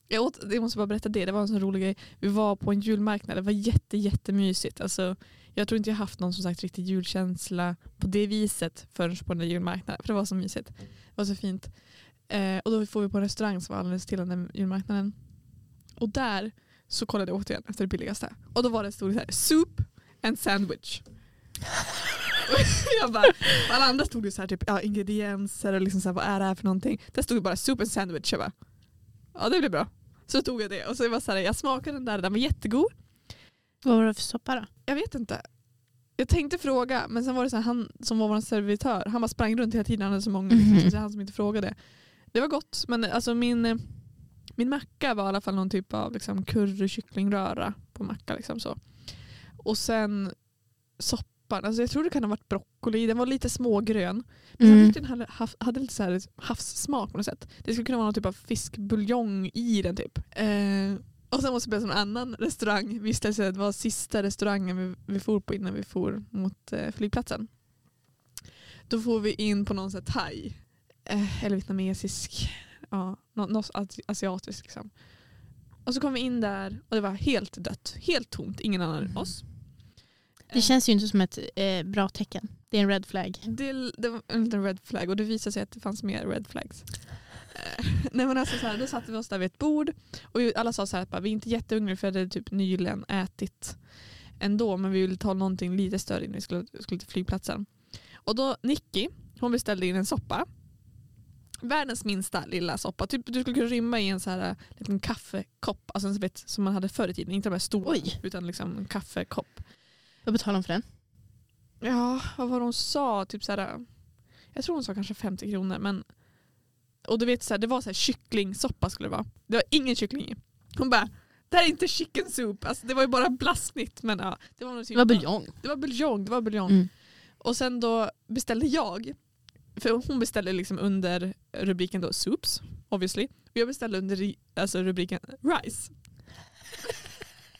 Jag, 0.07 0.23
åt, 0.23 0.39
jag 0.51 0.61
måste 0.61 0.77
bara 0.77 0.87
berätta 0.87 1.09
det, 1.09 1.25
det 1.25 1.31
var 1.31 1.41
en 1.41 1.47
sån 1.47 1.59
rolig 1.59 1.81
grej. 1.81 1.97
Vi 2.19 2.27
var 2.27 2.55
på 2.55 2.71
en 2.71 2.81
julmarknad, 2.81 3.37
det 3.37 3.41
var 3.41 3.51
jätte, 3.51 3.97
jättemysigt. 3.97 4.81
Alltså, 4.81 5.15
jag 5.53 5.67
tror 5.67 5.77
inte 5.77 5.89
jag 5.89 5.97
haft 5.97 6.19
någon 6.19 6.33
som 6.33 6.43
sagt 6.43 6.61
riktig 6.61 6.83
julkänsla 6.83 7.75
på 7.97 8.07
det 8.07 8.27
viset 8.27 8.87
förrän 8.93 9.15
på 9.15 9.33
den 9.33 9.37
där 9.37 9.45
julmarknaden. 9.45 10.01
För 10.03 10.07
det 10.07 10.13
var 10.13 10.25
så 10.25 10.35
mysigt. 10.35 10.69
Det 10.77 11.15
var 11.15 11.25
så 11.25 11.35
fint. 11.35 11.69
Eh, 12.29 12.59
och 12.65 12.71
då 12.71 12.85
får 12.85 13.01
vi 13.01 13.09
på 13.09 13.17
en 13.17 13.23
restaurang 13.23 13.61
som 13.61 13.73
var 13.73 13.79
alldeles 13.79 14.05
till 14.05 14.17
den 14.17 14.51
julmarknaden. 14.53 15.13
Och 15.95 16.09
där 16.09 16.51
så 16.87 17.05
kollade 17.05 17.31
jag 17.31 17.37
återigen 17.39 17.63
efter 17.67 17.83
det 17.83 17.87
billigaste. 17.87 18.35
Och 18.53 18.63
då 18.63 18.69
var 18.69 18.83
det 18.83 18.91
stod 18.91 19.13
så 19.13 19.19
här, 19.19 19.31
soup 19.31 19.81
and 20.21 20.39
sandwich. 20.39 21.01
jag 23.01 23.11
bara, 23.11 23.23
alla 23.71 23.85
andra 23.85 24.05
stod 24.05 24.23
det 24.23 24.31
så 24.31 24.41
här 24.41 24.47
typ 24.47 24.63
ja, 24.67 24.81
ingredienser 24.81 25.73
och 25.73 25.81
liksom 25.81 26.01
så 26.01 26.09
här, 26.09 26.13
vad 26.13 26.25
är 26.25 26.39
det 26.39 26.45
här 26.45 26.55
för 26.55 26.63
någonting. 26.63 27.01
Där 27.13 27.21
stod 27.21 27.37
det 27.37 27.41
bara 27.41 27.55
soup 27.55 27.79
and 27.79 27.91
sandwich. 27.91 28.31
Jag 28.31 28.39
bara, 28.39 28.51
ja 29.33 29.49
det 29.49 29.59
blir 29.59 29.69
bra. 29.69 29.87
Så 30.25 30.41
tog 30.41 30.61
jag 30.61 30.69
det 30.69 30.85
och 30.85 30.97
så 30.97 31.09
var 31.09 31.19
så 31.19 31.31
här, 31.31 31.39
jag 31.39 31.55
smakade 31.55 31.97
den 31.97 32.05
där, 32.05 32.21
den 32.21 32.31
var 32.33 32.39
jättegod. 32.39 32.91
Vad 33.83 33.95
var 33.97 34.05
det 34.05 34.13
för 34.13 34.21
soppa 34.21 34.55
då? 34.55 34.65
Jag 34.85 34.95
vet 34.95 35.15
inte. 35.15 35.41
Jag 36.15 36.27
tänkte 36.29 36.57
fråga 36.57 37.05
men 37.09 37.23
sen 37.23 37.35
var 37.35 37.43
det 37.43 37.49
så 37.49 37.55
här, 37.55 37.63
han 37.63 37.91
som 38.03 38.19
var 38.19 38.27
vår 38.27 38.41
servitör, 38.41 39.05
han 39.05 39.21
bara 39.21 39.27
sprang 39.27 39.57
runt 39.57 39.73
hela 39.73 39.83
tiden, 39.83 40.01
han 40.01 40.11
hade 40.11 40.21
så 40.21 40.29
många, 40.29 40.55
Mhm. 40.55 40.79
så 40.79 40.85
det 40.85 40.91
var 40.93 40.99
han 40.99 41.11
som 41.11 41.21
inte 41.21 41.33
frågade. 41.33 41.75
Det 42.37 42.41
var 42.41 42.47
gott 42.47 42.85
men 42.87 43.03
alltså 43.03 43.35
min, 43.35 43.65
eh, 43.65 43.75
min 44.55 44.69
macka 44.69 45.13
var 45.13 45.25
i 45.25 45.27
alla 45.27 45.41
fall 45.41 45.55
någon 45.55 45.69
typ 45.69 45.93
av 45.93 46.13
liksom, 46.13 46.45
currykycklingröra 46.45 47.73
på 47.93 48.03
macka. 48.03 48.35
Liksom 48.35 48.59
så. 48.59 48.77
Och 49.57 49.77
sen 49.77 50.31
soppan, 50.99 51.65
alltså 51.65 51.81
jag 51.81 51.89
tror 51.89 52.03
det 52.03 52.09
kan 52.09 52.23
ha 52.23 52.29
varit 52.29 52.49
broccoli, 52.49 53.07
den 53.07 53.17
var 53.17 53.25
lite 53.25 53.49
smågrön. 53.49 54.23
Men 54.57 54.71
Mm. 54.71 54.91
den 54.91 55.05
hade, 55.05 55.27
hade 55.59 55.79
lite 55.79 55.93
så 55.93 56.03
här 56.03 56.21
havssmak 56.35 57.11
på 57.11 57.17
något 57.17 57.25
sätt. 57.25 57.47
Det 57.63 57.73
skulle 57.73 57.85
kunna 57.85 57.97
vara 57.97 58.05
någon 58.05 58.13
typ 58.13 58.25
av 58.25 58.33
fiskbuljong 58.33 59.49
i 59.53 59.81
den 59.81 59.95
typ. 59.95 60.17
Eh, 60.31 60.95
och 61.29 61.41
sen 61.41 61.53
måste 61.53 61.69
jag 61.69 61.71
berätta 61.71 61.85
om 61.85 61.91
en 61.91 61.97
annan 61.97 62.35
restaurang. 62.35 62.99
Visste 63.01 63.27
jag 63.27 63.31
att 63.47 63.53
det 63.53 63.59
var 63.59 63.71
sista 63.71 64.23
restaurangen 64.23 64.77
vi, 64.77 64.95
vi 65.13 65.19
for 65.19 65.39
på 65.39 65.53
innan 65.53 65.73
vi 65.73 65.83
for 65.83 66.23
mot 66.29 66.73
eh, 66.73 66.91
flygplatsen. 66.91 67.47
Då 68.87 69.01
får 69.01 69.19
vi 69.19 69.33
in 69.33 69.65
på 69.65 69.73
någon 69.73 69.91
sån 69.91 70.01
här 70.07 70.13
thai. 70.13 70.53
Eh, 71.09 71.43
eller 71.43 71.55
vietnamesisk. 71.55 72.49
Ja, 72.89 73.17
nå- 73.33 73.45
något 73.47 73.69
asi- 73.73 74.01
asiatisk 74.07 74.63
liksom. 74.65 74.89
Och 75.83 75.93
så 75.93 76.01
kom 76.01 76.13
vi 76.13 76.19
in 76.19 76.41
där 76.41 76.79
och 76.89 76.95
det 76.95 77.01
var 77.01 77.11
helt 77.11 77.53
dött. 77.57 77.95
Helt 78.01 78.29
tomt. 78.29 78.59
Ingen 78.59 78.81
annan 78.81 78.97
än 78.97 79.03
Mm. 79.05 79.17
oss. 79.17 79.43
Det 80.53 80.61
känns 80.61 80.89
ju 80.89 80.93
inte 80.93 81.07
som 81.07 81.21
ett 81.21 81.39
eh, 81.55 81.83
bra 81.83 82.09
tecken. 82.09 82.47
Det 82.69 82.77
är 82.77 82.81
en 82.81 82.87
red 82.89 83.05
flag. 83.05 83.37
Det, 83.45 83.91
det 83.97 84.09
var 84.09 84.21
en 84.27 84.43
liten 84.43 84.63
red 84.63 84.79
flag 84.83 85.09
och 85.09 85.15
det 85.17 85.23
visade 85.23 85.51
sig 85.51 85.63
att 85.63 85.71
det 85.71 85.79
fanns 85.79 86.03
mer 86.03 86.25
red 86.27 86.47
flags. 86.47 86.83
Eh, 87.55 87.85
Nej, 88.11 88.25
men 88.25 88.37
alltså 88.37 88.57
så 88.57 88.67
här, 88.67 88.77
då 88.77 88.87
satte 88.87 89.11
vi 89.11 89.17
oss 89.17 89.27
där 89.27 89.37
vid 89.37 89.45
ett 89.45 89.57
bord 89.57 89.91
och 90.23 90.41
alla 90.55 90.73
sa 90.73 90.85
så 90.85 90.95
här 90.97 91.03
att 91.03 91.09
bara, 91.09 91.21
vi 91.21 91.29
är 91.29 91.33
inte 91.33 91.49
jättehungriga 91.49 91.97
för 91.97 92.11
det 92.11 92.19
är 92.19 92.27
typ 92.27 92.51
nyligen 92.51 93.05
ätit 93.07 93.77
ändå 94.39 94.77
men 94.77 94.91
vi 94.91 95.01
ville 95.01 95.17
ta 95.17 95.33
någonting 95.33 95.77
lite 95.77 95.99
större 95.99 96.23
innan 96.25 96.35
vi 96.35 96.41
skulle, 96.41 96.65
skulle 96.79 96.99
till 96.99 97.09
flygplatsen. 97.09 97.65
Och 98.15 98.35
då 98.35 98.57
Nicky, 98.63 99.07
hon 99.39 99.51
beställde 99.51 99.85
in 99.87 99.95
en 99.95 100.05
soppa. 100.05 100.45
Världens 101.61 102.05
minsta 102.05 102.45
lilla 102.45 102.77
soppa. 102.77 103.07
Typ, 103.07 103.25
du 103.25 103.41
skulle 103.41 103.53
kunna 103.53 103.67
rymma 103.67 103.99
i 103.99 104.09
en 104.09 104.19
så 104.19 104.29
här, 104.29 104.49
äh, 104.49 104.55
liten 104.69 104.99
kaffekopp 104.99 105.91
alltså, 105.93 106.07
en 106.07 106.17
vet, 106.17 106.37
som 106.37 106.63
man 106.63 106.73
hade 106.73 106.89
förr 106.89 107.07
i 107.07 107.13
tiden. 107.13 107.33
Inte 107.33 107.49
de 107.49 107.53
här 107.53 107.59
stora 107.59 107.89
Oj. 107.89 108.19
utan 108.23 108.47
liksom 108.47 108.77
en 108.77 108.85
kaffekopp. 108.85 109.61
Vad 110.23 110.33
betalar 110.33 110.53
de 110.53 110.63
för 110.63 110.73
den? 110.73 110.83
Ja, 111.79 112.21
vad 112.37 112.49
var 112.49 112.59
hon 112.59 112.73
sa? 112.73 113.25
Typ 113.25 113.43
så 113.43 113.51
här, 113.51 113.85
jag 114.53 114.63
tror 114.63 114.75
hon 114.75 114.83
sa 114.83 114.93
kanske 114.93 115.13
50 115.13 115.51
kronor. 115.51 115.79
Men, 115.79 116.03
och 117.07 117.19
du 117.19 117.25
vet, 117.25 117.43
så 117.43 117.53
här, 117.53 117.59
det 117.59 117.67
var 117.67 117.81
så 117.81 117.89
här, 117.89 117.93
kycklingsoppa 117.93 118.89
skulle 118.89 119.09
det 119.09 119.11
vara. 119.11 119.25
Det 119.47 119.57
var 119.57 119.63
ingen 119.69 119.95
kyckling 119.95 120.31
i. 120.31 120.35
Hon 120.77 120.89
bara, 120.89 121.09
det 121.49 121.57
här 121.57 121.63
är 121.63 121.69
inte 121.69 121.87
chicken 121.87 122.31
soup. 122.31 122.65
Alltså, 122.65 122.87
det 122.87 122.93
var 122.93 123.01
ju 123.01 123.07
bara 123.07 123.29
blaskigt. 123.29 124.03
Men, 124.03 124.19
ja, 124.19 124.37
det, 124.57 124.65
var 124.65 124.83
typ, 124.83 124.87
Det 124.87 124.95
var 124.95 125.05
buljong. 125.05 125.47
Det 125.61 125.67
var 125.67 125.75
buljong. 125.75 126.25
Det 126.25 126.31
var 126.31 126.41
buljong. 126.41 126.71
Mm. 126.71 126.89
Och 127.37 127.57
sen 127.57 127.79
då 127.79 128.11
beställde 128.27 128.67
jag 128.67 129.13
för 129.77 130.07
hon 130.07 130.19
beställde 130.19 130.53
liksom 130.53 130.79
under 130.79 131.33
rubriken 131.51 132.01
då 132.01 132.13
soups, 132.13 132.61
obviously. 132.89 133.25
Och 133.25 133.57
jag 133.57 133.67
beställde 133.67 133.97
under 133.97 134.33
alltså 134.55 134.83
rubriken 134.83 135.19
rice. 135.41 135.91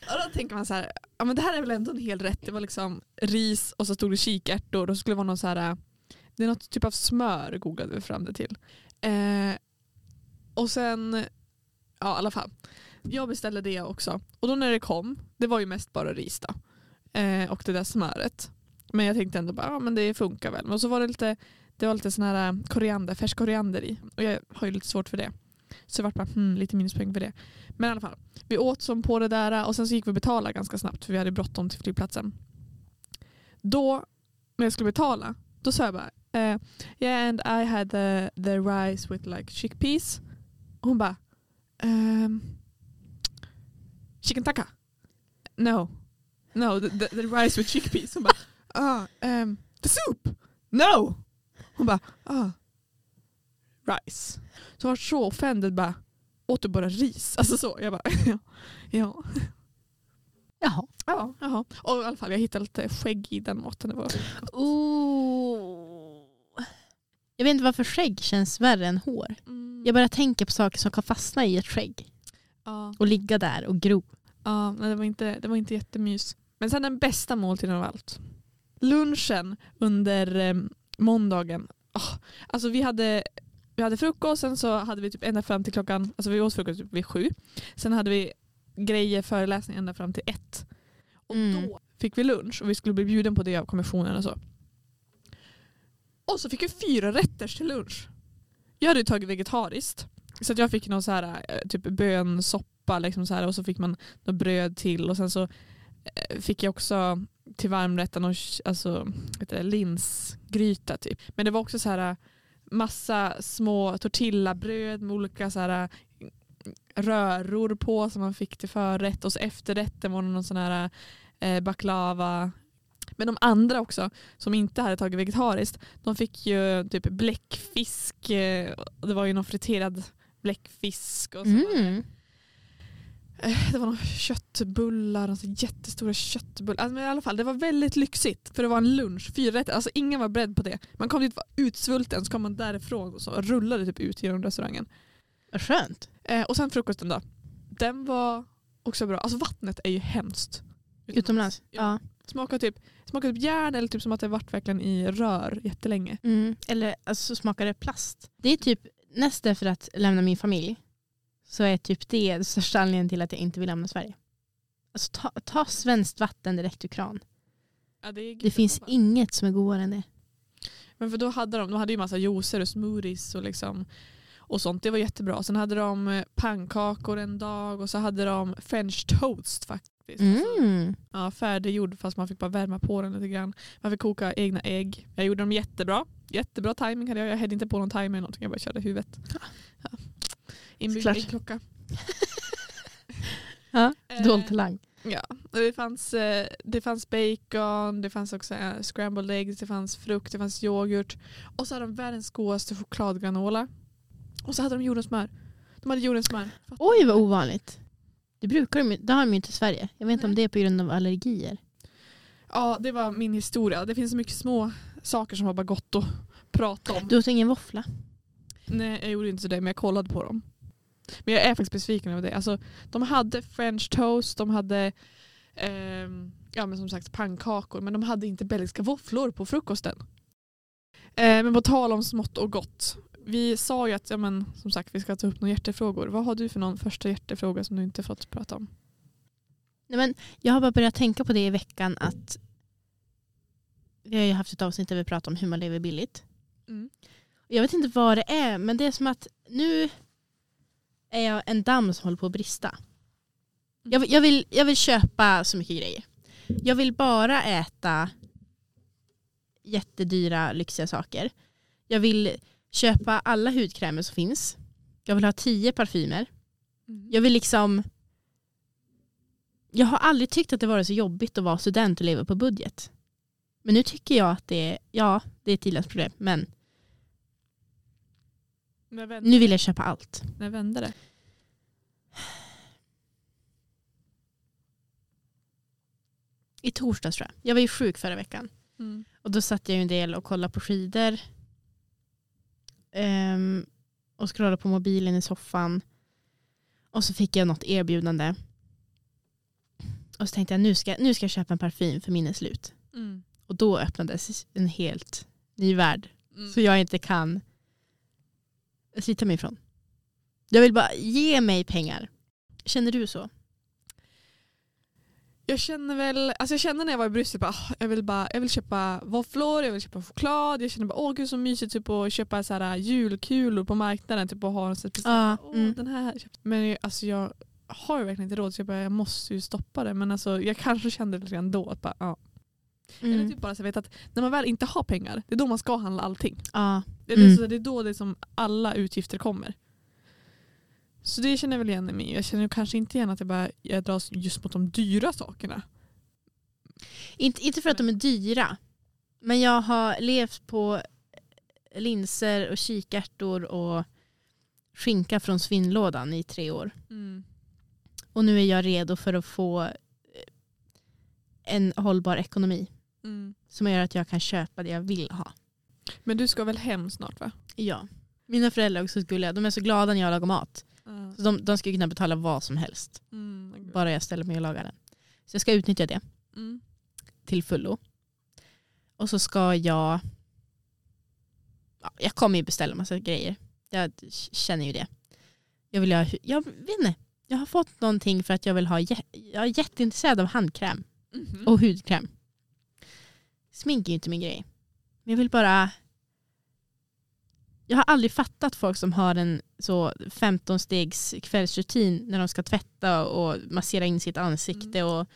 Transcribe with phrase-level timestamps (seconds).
[0.00, 2.18] och då tänker man så här, ja men det här är väl ändå en hel
[2.18, 2.42] rätt.
[2.42, 5.38] Det var liksom ris och så stod det kikärtor och så skulle det vara någon
[5.38, 5.76] så här,
[6.36, 8.56] det är något typ av smör googlade vi fram det till.
[9.00, 9.58] Eh,
[10.54, 11.24] och sen,
[12.00, 12.50] ja i alla fall.
[13.02, 14.20] Jag beställde det också.
[14.40, 16.54] Och då när det kom, det var ju mest bara ris då.
[17.20, 18.50] Eh, och det där smöret.
[18.92, 20.66] Men jag tänkte ändå bara, ja men det funkar väl.
[20.66, 21.36] Och så var det lite,
[21.78, 24.00] det var lite sån här äh, koriander, färsk koriander i.
[24.16, 25.32] Och jag har ju lite svårt för det.
[25.86, 27.32] Så det vart bara hmm, lite minuspoäng för det.
[27.68, 28.16] Men i alla fall,
[28.48, 30.78] vi åt som på det där äh, och sen så gick vi och betalade ganska
[30.78, 32.32] snabbt för vi hade bråttom till flygplatsen.
[33.60, 34.04] Då,
[34.56, 36.60] när jag skulle betala, då sa jag bara uh,
[36.98, 40.20] yeah and I had the, the rice with like chickpeas.
[40.80, 41.16] Och hon bara
[41.82, 42.40] um,
[44.20, 44.68] chicken taka?
[45.56, 45.88] No.
[46.52, 48.14] No, the, the, the rice with chickpeas.
[48.14, 48.36] Hon bara
[48.74, 50.28] ah, um, the soup?
[50.70, 51.14] No!
[51.78, 52.50] Hon bara ah,
[53.84, 54.40] rice.
[54.76, 55.94] Så jag var så offended bara
[56.46, 57.38] åt du bara ris?
[57.38, 57.78] Alltså så.
[57.80, 58.38] Jag bara ja.
[58.90, 59.22] ja.
[60.60, 60.86] Jaha.
[61.06, 61.64] Ja, jaha.
[61.82, 63.90] Och i alla fall jag hittade lite skägg i den maten.
[63.90, 64.08] Det var
[64.52, 66.28] oh.
[67.36, 69.34] Jag vet inte varför skägg känns värre än hår.
[69.46, 69.82] Mm.
[69.86, 72.12] Jag bara tänker på saker som kan fastna i ett skägg.
[72.64, 72.94] Ja.
[72.98, 74.02] Och ligga där och gro.
[74.44, 76.36] Ja, det var inte, det var inte jättemys.
[76.58, 78.20] Men sen den bästa måltiden av allt.
[78.80, 80.54] Lunchen under eh,
[80.98, 81.68] måndagen.
[81.94, 83.22] Oh, alltså vi hade,
[83.76, 86.54] vi hade frukost, sen så hade vi typ ända fram till klockan, alltså vi åt
[86.54, 87.30] frukost typ vid sju.
[87.76, 88.32] Sen hade vi
[88.76, 90.66] grejer, föreläsning ända fram till ett.
[91.26, 91.62] Och mm.
[91.62, 94.38] då fick vi lunch och vi skulle bli bjuden på det av kommissionen och så.
[96.24, 98.08] Och så fick vi fyra rätter till lunch.
[98.78, 100.06] Jag hade tagit vegetariskt.
[100.40, 103.78] Så jag fick någon så här, eh, typ bönsoppa liksom så här, och så fick
[103.78, 105.42] man något bröd till och sen så
[106.04, 107.24] eh, fick jag också
[107.58, 108.34] till varmrätten och
[108.64, 109.06] alltså,
[109.38, 111.20] det, linsgryta typ.
[111.28, 112.16] Men det var också så här
[112.70, 115.88] massa små tortillabröd med olika så här
[116.94, 120.90] röror på som man fick till förrätt och så efterrätten var någon sån här
[121.40, 122.52] eh, baklava.
[123.10, 128.30] Men de andra också som inte hade tagit vegetariskt de fick ju typ bläckfisk.
[128.30, 130.02] Eh, det var ju någon friterad
[130.42, 131.34] bläckfisk.
[131.34, 132.04] Och så mm
[133.40, 136.82] det, eh, det var några köttbullar, alltså jättestora köttbullar.
[136.82, 139.60] Alltså, men i alla fall, det var väldigt lyxigt för det var en lunch, fyra
[139.60, 139.72] rätter.
[139.72, 140.78] Alltså, ingen var beredd på det.
[140.94, 144.42] Man kom dit var utsvulten så kom man därifrån och så rullade typ ut genom
[144.42, 144.88] restaurangen.
[145.52, 146.08] Vad skönt.
[146.24, 147.20] Eh, och sen frukosten då.
[147.70, 148.44] Den var
[148.82, 149.18] också bra.
[149.18, 150.62] Alltså vattnet är ju hemskt.
[151.06, 151.62] Utomlands?
[151.70, 151.82] Ja.
[151.82, 151.98] ja.
[152.26, 156.18] Smakar typ, smakar typ järn eller typ som att det varit verkligen i rör jättelänge.
[156.22, 156.56] Mm.
[156.68, 158.30] Eller alltså, smakar det plast.
[158.36, 158.80] Det är typ
[159.14, 160.76] näst efter att lämna min familj
[161.48, 164.14] så är typ det den största anledningen till att jag inte vill lämna Sverige.
[164.92, 167.20] Alltså ta, ta svenskt vatten direkt ur kran.
[168.02, 170.02] Ja, det, det finns inget som är godare än det.
[170.98, 173.84] Men för då hade de, de hade ju massa juicer och smoothies och liksom
[174.38, 174.82] och sånt.
[174.82, 175.42] Det var jättebra.
[175.42, 180.20] Sen hade de eh, pannkakor en dag och så hade de french toast faktiskt.
[180.20, 180.88] Mm.
[180.88, 183.52] Alltså, ja, färdiggjord fast man fick bara värma på den lite grann.
[183.80, 185.08] Man fick koka egna ägg.
[185.14, 186.04] Jag gjorde dem jättebra.
[186.28, 187.28] Jättebra timing hade jag.
[187.28, 188.42] Jag hade inte på någon timer eller någonting.
[188.42, 189.18] Jag bara körde huvudet.
[189.82, 189.98] Ja.
[190.78, 191.60] Inbyggd äggklocka.
[193.70, 193.94] ja,
[194.24, 194.78] dold talang.
[195.02, 200.32] Ja, det fanns, eh, det fanns bacon, det fanns också scrambled eggs, det fanns frukt,
[200.32, 201.16] det fanns yoghurt.
[201.56, 203.68] Och så hade de världens godaste chokladgranola.
[204.44, 205.30] Och så hade de jordnötssmör.
[205.82, 206.50] De hade jordnötssmör.
[206.78, 207.78] Oj vad ovanligt.
[208.40, 209.88] Det brukar de, det har de ju inte i Sverige.
[209.98, 211.56] Jag vet inte om det är på grund av allergier.
[212.52, 213.84] Ja, det var min historia.
[213.84, 214.70] Det finns så mycket små
[215.02, 216.04] saker som var bara gott att
[216.52, 217.08] prata om.
[217.08, 217.84] Du åt ingen våffla?
[218.66, 220.42] Nej, jag gjorde inte det, men jag kollade på dem.
[221.20, 222.34] Men jag är faktiskt besviken över det.
[222.34, 222.58] Alltså,
[222.90, 224.92] de hade french toast, de hade
[225.54, 226.08] eh,
[226.54, 229.98] ja, men som sagt pannkakor, men de hade inte belgiska våfflor på frukosten.
[231.14, 232.98] Eh, men på tal om smått och gott
[233.28, 236.06] vi sa ju att ja, men, som sagt, vi ska ta upp några hjärtefrågor.
[236.06, 238.66] Vad har du för någon första hjärtefråga som du inte fått prata om?
[239.86, 242.38] Nej, men jag har bara börjat tänka på det i veckan att
[244.02, 246.24] vi har ju haft ett avsnitt där vi pratar om hur man lever billigt.
[246.68, 246.90] Mm.
[247.48, 249.88] Jag vet inte vad det är men det är som att nu
[251.10, 252.68] är jag en damm som håller på att brista.
[252.68, 252.82] Mm.
[253.92, 256.04] Jag, jag, vill, jag vill köpa så mycket grejer.
[256.46, 258.10] Jag vill bara äta
[259.64, 261.30] jättedyra lyxiga saker.
[261.88, 262.36] Jag vill
[262.70, 264.56] köpa alla hudkrämer som finns.
[265.04, 266.26] Jag vill ha tio parfymer.
[266.88, 267.10] Mm.
[267.10, 267.82] Jag vill liksom...
[269.70, 272.34] Jag har aldrig tyckt att det varit så jobbigt att vara student och leva på
[272.34, 272.90] budget.
[273.62, 276.46] Men nu tycker jag att det är, ja, det är Tilas problem, men
[278.90, 280.22] nu vill jag köpa allt.
[280.38, 280.92] När vände det?
[286.62, 287.50] I torsdags tror jag.
[287.50, 288.48] Jag var ju sjuk förra veckan.
[288.78, 289.04] Mm.
[289.22, 291.20] Och då satt jag ju en del och kollade på skidor
[292.94, 293.66] um,
[294.16, 295.80] och scrollade på mobilen i soffan.
[296.90, 298.34] Och så fick jag något erbjudande.
[300.18, 302.32] Och så tänkte jag nu ska, nu ska jag köpa en parfym för min är
[302.32, 302.74] slut.
[302.94, 303.22] Mm.
[303.46, 306.08] Och då öppnades en helt ny värld.
[306.36, 306.52] Mm.
[306.52, 307.40] Så jag inte kan
[308.98, 309.58] slita mig ifrån.
[310.50, 312.10] Jag vill bara ge mig pengar.
[312.64, 313.28] Känner du så?
[315.46, 318.02] Jag känner väl, alltså jag kände när jag var i Bryssel, bara, ah, jag, vill
[318.02, 321.36] bara, jag vill köpa våfflor, jag vill köpa choklad, jag känner bara åh gud så
[321.36, 325.36] mysigt typ, att köpa så här, julkulor på marknaden typ, och ha en så ah,
[325.54, 325.74] mm.
[325.74, 326.14] den här.
[326.42, 327.32] Men alltså, jag
[327.66, 329.94] har verkligen inte råd så jag, bara, jag måste ju stoppa det.
[329.94, 332.16] Men alltså, jag kanske kände lite grann då att bara, ja.
[333.00, 333.14] Mm.
[333.14, 335.46] Eller typ bara så vet att när man väl inte har pengar, det är då
[335.46, 336.40] man ska handla allting.
[336.52, 336.82] Ah.
[337.06, 337.36] Det, är, mm.
[337.36, 339.54] så det är då det som alla utgifter kommer.
[341.02, 342.12] Så det känner jag väl igen mig.
[342.12, 345.62] Jag känner kanske inte igen att jag, bara, jag dras just mot de dyra sakerna.
[347.16, 348.56] Inte, inte för att de är dyra.
[349.20, 350.82] Men jag har levt på
[351.74, 353.84] linser och kikärtor och
[354.74, 356.70] skinka från svinnlådan i tre år.
[356.90, 357.24] Mm.
[358.12, 359.68] Och nu är jag redo för att få
[361.44, 362.66] en hållbar ekonomi.
[363.08, 363.34] Mm.
[363.48, 365.32] Som gör att jag kan köpa det jag vill ha.
[366.04, 367.30] Men du ska väl hem snart va?
[367.56, 367.88] Ja.
[368.26, 369.32] Mina föräldrar är också gulliga.
[369.32, 370.64] De är så glada när jag lagar mat.
[370.86, 371.16] Mm.
[371.16, 373.02] Så de, de ska kunna betala vad som helst.
[373.12, 374.74] Mm, bara jag ställer mig och lagar den.
[375.26, 376.00] Så jag ska utnyttja det.
[376.36, 376.60] Mm.
[377.24, 377.78] Till fullo.
[378.96, 380.00] Och så ska jag...
[381.82, 383.36] Ja, jag kommer ju beställa massa grejer.
[383.70, 383.92] Jag
[384.32, 384.86] känner ju det.
[385.70, 386.06] Jag vill ha...
[386.22, 386.94] Jag vet inte.
[387.26, 388.80] Jag har fått någonting för att jag vill ha...
[388.80, 390.84] Jag är jätteintresserad av handkräm.
[391.14, 392.08] Mm Och hudkräm.
[393.58, 394.44] Smink är ju inte min grej.
[395.02, 395.70] Men jag vill bara
[397.66, 402.42] jag har aldrig fattat folk som har en så 15 stegs kvällsrutin när de ska
[402.42, 404.92] tvätta och massera in sitt ansikte mm.
[404.92, 405.06] och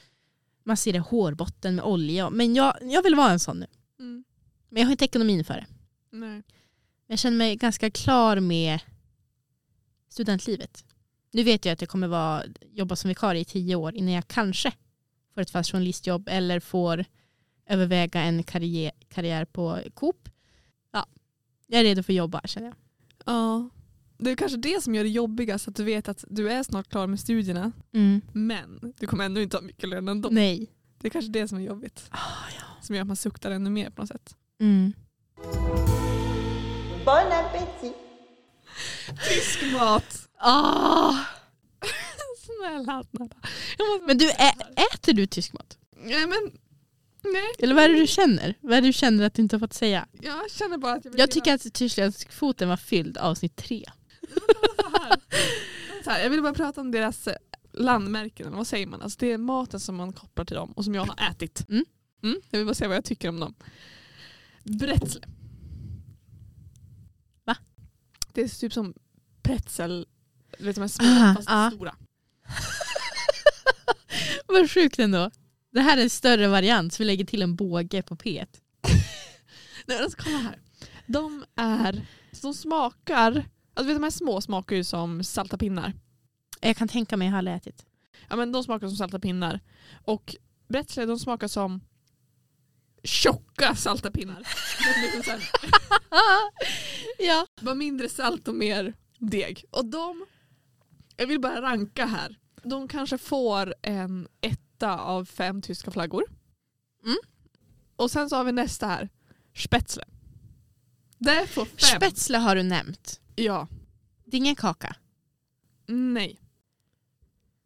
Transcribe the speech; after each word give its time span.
massera 0.64 1.00
hårbotten 1.00 1.74
med 1.74 1.84
olja. 1.84 2.30
Men 2.30 2.54
jag, 2.54 2.78
jag 2.82 3.02
vill 3.02 3.14
vara 3.14 3.30
en 3.30 3.38
sån 3.38 3.58
nu. 3.58 3.66
Mm. 3.98 4.24
Men 4.68 4.80
jag 4.80 4.86
har 4.86 4.92
inte 4.92 5.04
ekonomin 5.04 5.44
för 5.44 5.54
det. 5.54 5.66
Nej. 6.10 6.42
Jag 7.06 7.18
känner 7.18 7.36
mig 7.36 7.56
ganska 7.56 7.90
klar 7.90 8.40
med 8.40 8.80
studentlivet. 10.08 10.84
Nu 11.30 11.42
vet 11.42 11.64
jag 11.64 11.72
att 11.72 11.80
jag 11.80 11.90
kommer 11.90 12.08
vara, 12.08 12.44
jobba 12.70 12.96
som 12.96 13.08
vikarie 13.08 13.40
i 13.40 13.44
tio 13.44 13.74
år 13.74 13.94
innan 13.94 14.14
jag 14.14 14.28
kanske 14.28 14.72
får 15.34 15.40
ett 15.40 15.50
fast 15.50 15.70
journalistjobb 15.70 16.28
eller 16.28 16.60
får 16.60 17.04
överväga 17.66 18.20
en 18.20 18.42
karriär, 18.42 18.92
karriär 19.08 19.44
på 19.44 19.78
Coop 19.94 20.28
jag 21.72 21.80
är 21.80 21.84
redo 21.84 22.02
för 22.02 22.12
att 22.12 22.16
jobba 22.16 22.40
känner 22.44 22.66
jag. 22.66 22.76
Ja. 23.24 23.68
Det 24.18 24.30
är 24.30 24.36
kanske 24.36 24.58
det 24.58 24.82
som 24.82 24.94
gör 24.94 25.04
det 25.04 25.10
jobbigast, 25.10 25.68
att 25.68 25.76
du 25.76 25.84
vet 25.84 26.08
att 26.08 26.24
du 26.28 26.50
är 26.50 26.62
snart 26.62 26.88
klar 26.88 27.06
med 27.06 27.20
studierna. 27.20 27.72
Mm. 27.94 28.20
Men 28.32 28.94
du 28.98 29.06
kommer 29.06 29.24
ändå 29.24 29.40
inte 29.40 29.56
ha 29.56 29.62
mycket 29.62 29.88
lön 29.88 30.08
ändå. 30.08 30.28
Nej. 30.32 30.70
Det 30.98 31.08
är 31.08 31.10
kanske 31.10 31.30
det 31.30 31.48
som 31.48 31.58
är 31.58 31.62
jobbigt. 31.62 32.10
Oh, 32.12 32.54
ja. 32.58 32.64
Som 32.82 32.94
gör 32.94 33.02
att 33.02 33.06
man 33.08 33.16
suktar 33.16 33.50
ännu 33.50 33.70
mer 33.70 33.90
på 33.90 34.02
något 34.02 34.08
sätt. 34.08 34.36
Mm. 34.60 34.92
Bon 37.04 37.32
appétit! 37.32 37.94
Tysk 39.28 39.72
mat! 39.72 40.28
Oh. 40.44 41.16
Snälla. 42.38 43.04
Men 44.06 44.18
du, 44.18 44.30
ä 44.30 44.52
äter 44.94 45.12
du 45.12 45.26
tysk 45.26 45.52
mat? 45.52 45.78
Nej 45.96 46.26
men 46.26 46.58
Nej. 47.24 47.52
Eller 47.58 47.74
vad 47.74 47.84
är 47.84 47.88
det 47.88 47.98
du 47.98 48.06
känner? 48.06 48.54
Vad 48.60 48.76
är 48.76 48.80
det 48.80 48.88
du 48.88 48.92
känner 48.92 49.26
att 49.26 49.34
du 49.34 49.42
inte 49.42 49.56
har 49.56 49.60
fått 49.60 49.74
säga? 49.74 50.06
Jag 50.12 50.50
känner 50.50 50.78
bara 50.78 50.92
att 50.92 51.04
jag 51.04 51.12
vill 51.12 51.20
Jag 51.20 51.30
tycker 51.30 51.54
att 51.54 51.72
tyskländsk 51.74 52.32
foten 52.32 52.68
var 52.68 52.76
fylld 52.76 53.18
avsnitt 53.18 53.56
tre. 53.56 53.84
Så 56.04 56.10
här, 56.10 56.22
jag 56.22 56.30
vill 56.30 56.42
bara 56.42 56.54
prata 56.54 56.80
om 56.80 56.90
deras 56.90 57.26
eh, 57.26 57.36
landmärken, 57.72 58.52
vad 58.52 58.66
säger 58.66 58.86
man? 58.86 59.02
Alltså 59.02 59.18
det 59.20 59.32
är 59.32 59.38
maten 59.38 59.80
som 59.80 59.96
man 59.96 60.12
kopplar 60.12 60.44
till 60.44 60.56
dem 60.56 60.72
och 60.72 60.84
som 60.84 60.94
jag 60.94 61.04
har 61.04 61.30
ätit. 61.30 61.68
Mm. 61.68 61.84
Mm, 62.22 62.40
jag 62.50 62.58
vill 62.58 62.66
bara 62.66 62.74
säga 62.74 62.88
vad 62.88 62.96
jag 62.96 63.04
tycker 63.04 63.28
om 63.28 63.40
dem. 63.40 63.54
Bretzle. 64.64 65.26
Va? 67.44 67.56
Det 68.32 68.42
är 68.42 68.48
typ 68.48 68.72
som 68.72 68.94
pretzel, 69.42 70.06
du 70.58 70.64
vet 70.64 70.76
de 70.76 70.80
här 70.80 70.88
små 70.88 71.06
ah, 71.06 71.34
fast 71.34 71.48
ah. 71.50 71.70
stora. 71.70 71.94
vad 74.46 74.70
sjukt 74.70 74.98
ändå. 74.98 75.30
Det 75.72 75.80
här 75.80 75.96
är 75.96 76.02
en 76.02 76.10
större 76.10 76.48
variant 76.48 76.92
så 76.92 76.98
vi 76.98 77.04
lägger 77.04 77.24
till 77.24 77.42
en 77.42 77.56
båge 77.56 78.02
på 78.02 78.16
P1. 78.16 78.46
Nej, 79.86 79.98
alltså, 79.98 80.18
kolla 80.22 80.38
här. 80.38 80.58
De 81.06 81.44
är, 81.56 82.06
de 82.42 82.54
smakar, 82.54 83.44
alltså 83.74 83.86
vet 83.86 83.96
de 83.96 84.02
här 84.02 84.10
små 84.10 84.40
smakar 84.40 84.76
ju 84.76 84.84
som 84.84 85.24
salta 85.24 85.58
pinnar. 85.58 85.92
Jag 86.60 86.76
kan 86.76 86.88
tänka 86.88 87.16
mig, 87.16 87.26
jag 87.26 87.32
har 87.32 87.38
aldrig 87.38 87.56
ätit. 87.56 87.86
Ja 88.28 88.36
men 88.36 88.52
de 88.52 88.64
smakar 88.64 88.88
som 88.88 88.96
salta 88.96 89.18
pinnar. 89.18 89.60
Och 90.04 90.36
bretzler 90.68 91.06
de 91.06 91.18
smakar 91.18 91.48
som 91.48 91.80
tjocka 93.02 93.74
salta 93.74 94.10
pinnar. 94.10 94.42
ja. 97.18 97.46
Bara 97.60 97.74
mindre 97.74 98.08
salt 98.08 98.48
och 98.48 98.54
mer 98.54 98.94
deg. 99.18 99.64
Och 99.70 99.84
de, 99.84 100.26
jag 101.16 101.26
vill 101.26 101.40
bara 101.40 101.62
ranka 101.62 102.06
här. 102.06 102.36
De 102.62 102.88
kanske 102.88 103.18
får 103.18 103.74
en 103.82 104.28
ett 104.40 104.71
åtta 104.82 104.98
av 104.98 105.24
fem 105.24 105.62
tyska 105.62 105.90
flaggor. 105.90 106.24
Mm. 107.04 107.18
Och 107.96 108.10
sen 108.10 108.28
så 108.28 108.36
har 108.36 108.44
vi 108.44 108.52
nästa 108.52 108.86
här. 108.86 109.08
Spätzle. 109.54 110.04
Det 111.18 111.46
får 111.46 111.64
fem. 111.64 111.76
Spätzle 111.78 112.38
har 112.38 112.56
du 112.56 112.62
nämnt. 112.62 113.20
Ja. 113.36 113.68
Det 114.24 114.36
är 114.36 114.38
ingen 114.38 114.56
kaka? 114.56 114.96
Nej. 115.86 116.40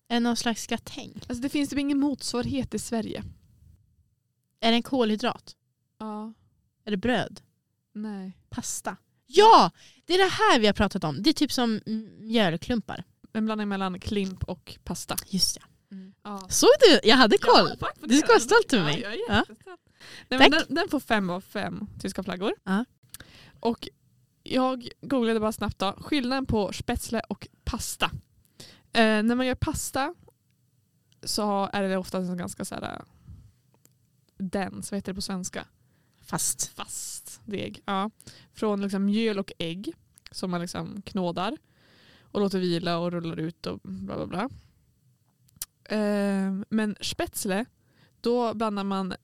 Är 0.08 0.14
det 0.14 0.20
någon 0.20 0.36
slags 0.36 0.66
gratäng? 0.66 1.12
Alltså 1.14 1.42
det 1.42 1.48
finns 1.48 1.70
typ 1.70 1.78
ingen 1.78 2.00
motsvarighet 2.00 2.74
i 2.74 2.78
Sverige. 2.78 3.24
Är 4.60 4.70
det 4.70 4.76
en 4.76 4.82
kolhydrat? 4.82 5.56
Ja. 5.98 6.32
Är 6.84 6.90
det 6.90 6.96
bröd? 6.96 7.40
Nej. 7.92 8.38
Pasta? 8.48 8.96
Ja! 9.26 9.70
Det 10.04 10.14
är 10.14 10.18
det 10.18 10.30
här 10.30 10.60
vi 10.60 10.66
har 10.66 10.74
pratat 10.74 11.04
om. 11.04 11.22
Det 11.22 11.30
är 11.30 11.34
typ 11.34 11.52
som 11.52 11.80
mjölklumpar. 12.20 13.04
En 13.32 13.44
blandning 13.44 13.68
mellan 13.68 14.00
klimp 14.00 14.44
och 14.44 14.78
pasta. 14.84 15.16
Just 15.26 15.56
ja. 15.56 15.66
Ja. 16.26 16.46
Såg 16.48 16.70
du? 16.80 17.08
Jag 17.08 17.16
hade 17.16 17.38
koll. 17.38 17.70
Ja, 17.80 17.88
du 18.00 18.16
ska 18.16 18.28
vara 18.28 18.40
stolt 18.40 18.72
över 18.72 18.84
mig. 18.84 19.00
Ja, 19.00 19.10
jag 19.28 19.44
ja. 19.64 19.76
Nej, 20.28 20.50
den, 20.50 20.62
den, 20.68 20.88
får 20.88 21.00
fem 21.00 21.30
av 21.30 21.40
fem 21.40 21.86
tyska 22.00 22.22
flaggor. 22.22 22.52
Ja. 22.64 22.84
Och 23.60 23.88
jag 24.42 24.88
googlade 25.00 25.40
bara 25.40 25.52
snabbt 25.52 25.78
då, 25.78 25.92
skillnaden 26.00 26.46
på 26.46 26.72
spätzle 26.72 27.20
och 27.28 27.48
pasta. 27.64 28.10
Eh, 28.92 29.22
när 29.22 29.34
man 29.34 29.46
gör 29.46 29.54
pasta 29.54 30.14
så 31.22 31.70
är 31.72 31.82
det 31.82 31.96
oftast 31.96 32.30
en 32.30 32.36
ganska 32.36 32.64
så 32.64 32.74
här, 32.74 33.02
dens, 34.38 34.90
vad 34.90 34.98
heter 34.98 35.12
det 35.12 35.16
på 35.16 35.22
svenska? 35.22 35.66
Fast. 36.22 36.72
Fast 36.74 37.40
deg. 37.44 37.82
Ja. 37.84 38.10
Från 38.52 38.82
liksom 38.82 39.04
mjöl 39.04 39.38
och 39.38 39.52
ägg 39.58 39.92
som 40.30 40.50
man 40.50 40.60
liksom 40.60 41.02
knådar 41.02 41.56
och 42.22 42.40
låter 42.40 42.58
vila 42.58 42.98
och 42.98 43.12
rullar 43.12 43.36
ut 43.36 43.66
och 43.66 43.80
bla 43.82 44.16
bla 44.16 44.26
bla. 44.26 44.50
Eh, 45.88 46.52
men 46.68 46.96
spätzle, 47.00 47.64
då 48.20 48.54
blandar 48.54 48.84
man 48.84 49.14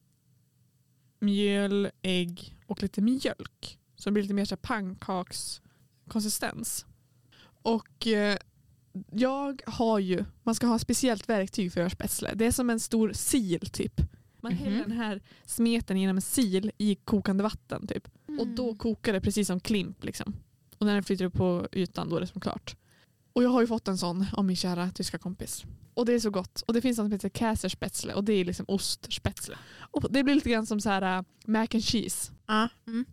mjöl, 1.19 1.91
ägg 2.03 2.57
och 2.67 2.83
lite 2.83 3.01
mjölk. 3.01 3.79
Så 3.97 4.09
det 4.09 4.13
blir 4.13 4.23
lite 4.23 4.35
mer 4.35 4.57
pannkakskonsistens. 4.57 6.87
Och 7.63 8.07
eh, 8.07 8.37
jag 9.11 9.63
har 9.67 9.99
ju, 9.99 10.25
man 10.43 10.55
ska 10.55 10.67
ha 10.67 10.79
speciellt 10.79 11.29
verktyg 11.29 11.73
för 11.73 11.81
att 11.81 11.83
göra 11.83 11.91
spätzle. 11.91 12.35
Det 12.35 12.47
är 12.47 12.53
som 12.53 12.71
en 12.71 12.81
stor 12.81 13.13
sil 13.29 13.65
typ. 13.73 14.01
Man 14.41 14.53
mm 14.53 14.65
-hmm. 14.65 14.71
häller 14.71 14.85
den 14.85 14.93
här 14.93 15.21
smeten 15.45 16.01
genom 16.01 16.17
en 16.17 16.23
sil 16.35 16.67
i 16.79 16.95
kokande 16.95 17.43
vatten 17.43 17.87
typ. 17.87 18.09
Mm. 18.29 18.41
Och 18.41 18.47
då 18.47 18.75
kokar 18.75 19.13
det 19.13 19.21
precis 19.21 19.47
som 19.47 19.61
klimp 19.61 20.05
liksom. 20.05 20.37
Och 20.79 20.87
när 20.87 20.95
den 20.95 21.03
flyter 21.03 21.25
upp 21.25 21.35
på 21.35 21.69
ytan 21.73 22.09
då 22.09 22.17
är 22.17 22.21
det 22.21 22.27
som 22.27 22.41
klart. 22.41 22.77
Och 23.33 23.43
jag 23.43 23.51
har 23.51 23.61
ju 23.61 23.67
fått 23.67 23.89
en 23.89 23.99
sån 23.99 24.27
av 24.33 24.45
min 24.45 24.57
kära 24.57 24.91
tyska 24.91 25.19
kompis. 25.19 25.65
Och 25.95 26.07
det 26.07 26.13
är 26.13 26.21
så 26.21 26.31
gott. 26.31 26.61
Och 26.67 26.75
det 26.75 26.81
finns 26.81 26.99
något 26.99 27.05
som 27.05 27.13
heter 27.13 27.29
Käserspätzle 27.29 28.15
och 28.15 28.25
det 28.25 28.33
är 28.33 28.45
liksom 28.45 28.67
ostspätzle. 28.69 29.59
Och 29.91 30.13
det 30.13 30.25
blir 30.25 30.35
lite 30.35 30.51
grann 30.51 30.67
som 30.67 30.81
så 30.81 30.89
här 30.91 31.19
uh, 31.19 31.25
mac 31.47 31.67
and 31.75 31.85
cheese. 31.85 32.33
Ja. 32.47 32.69
Mm. 32.87 33.05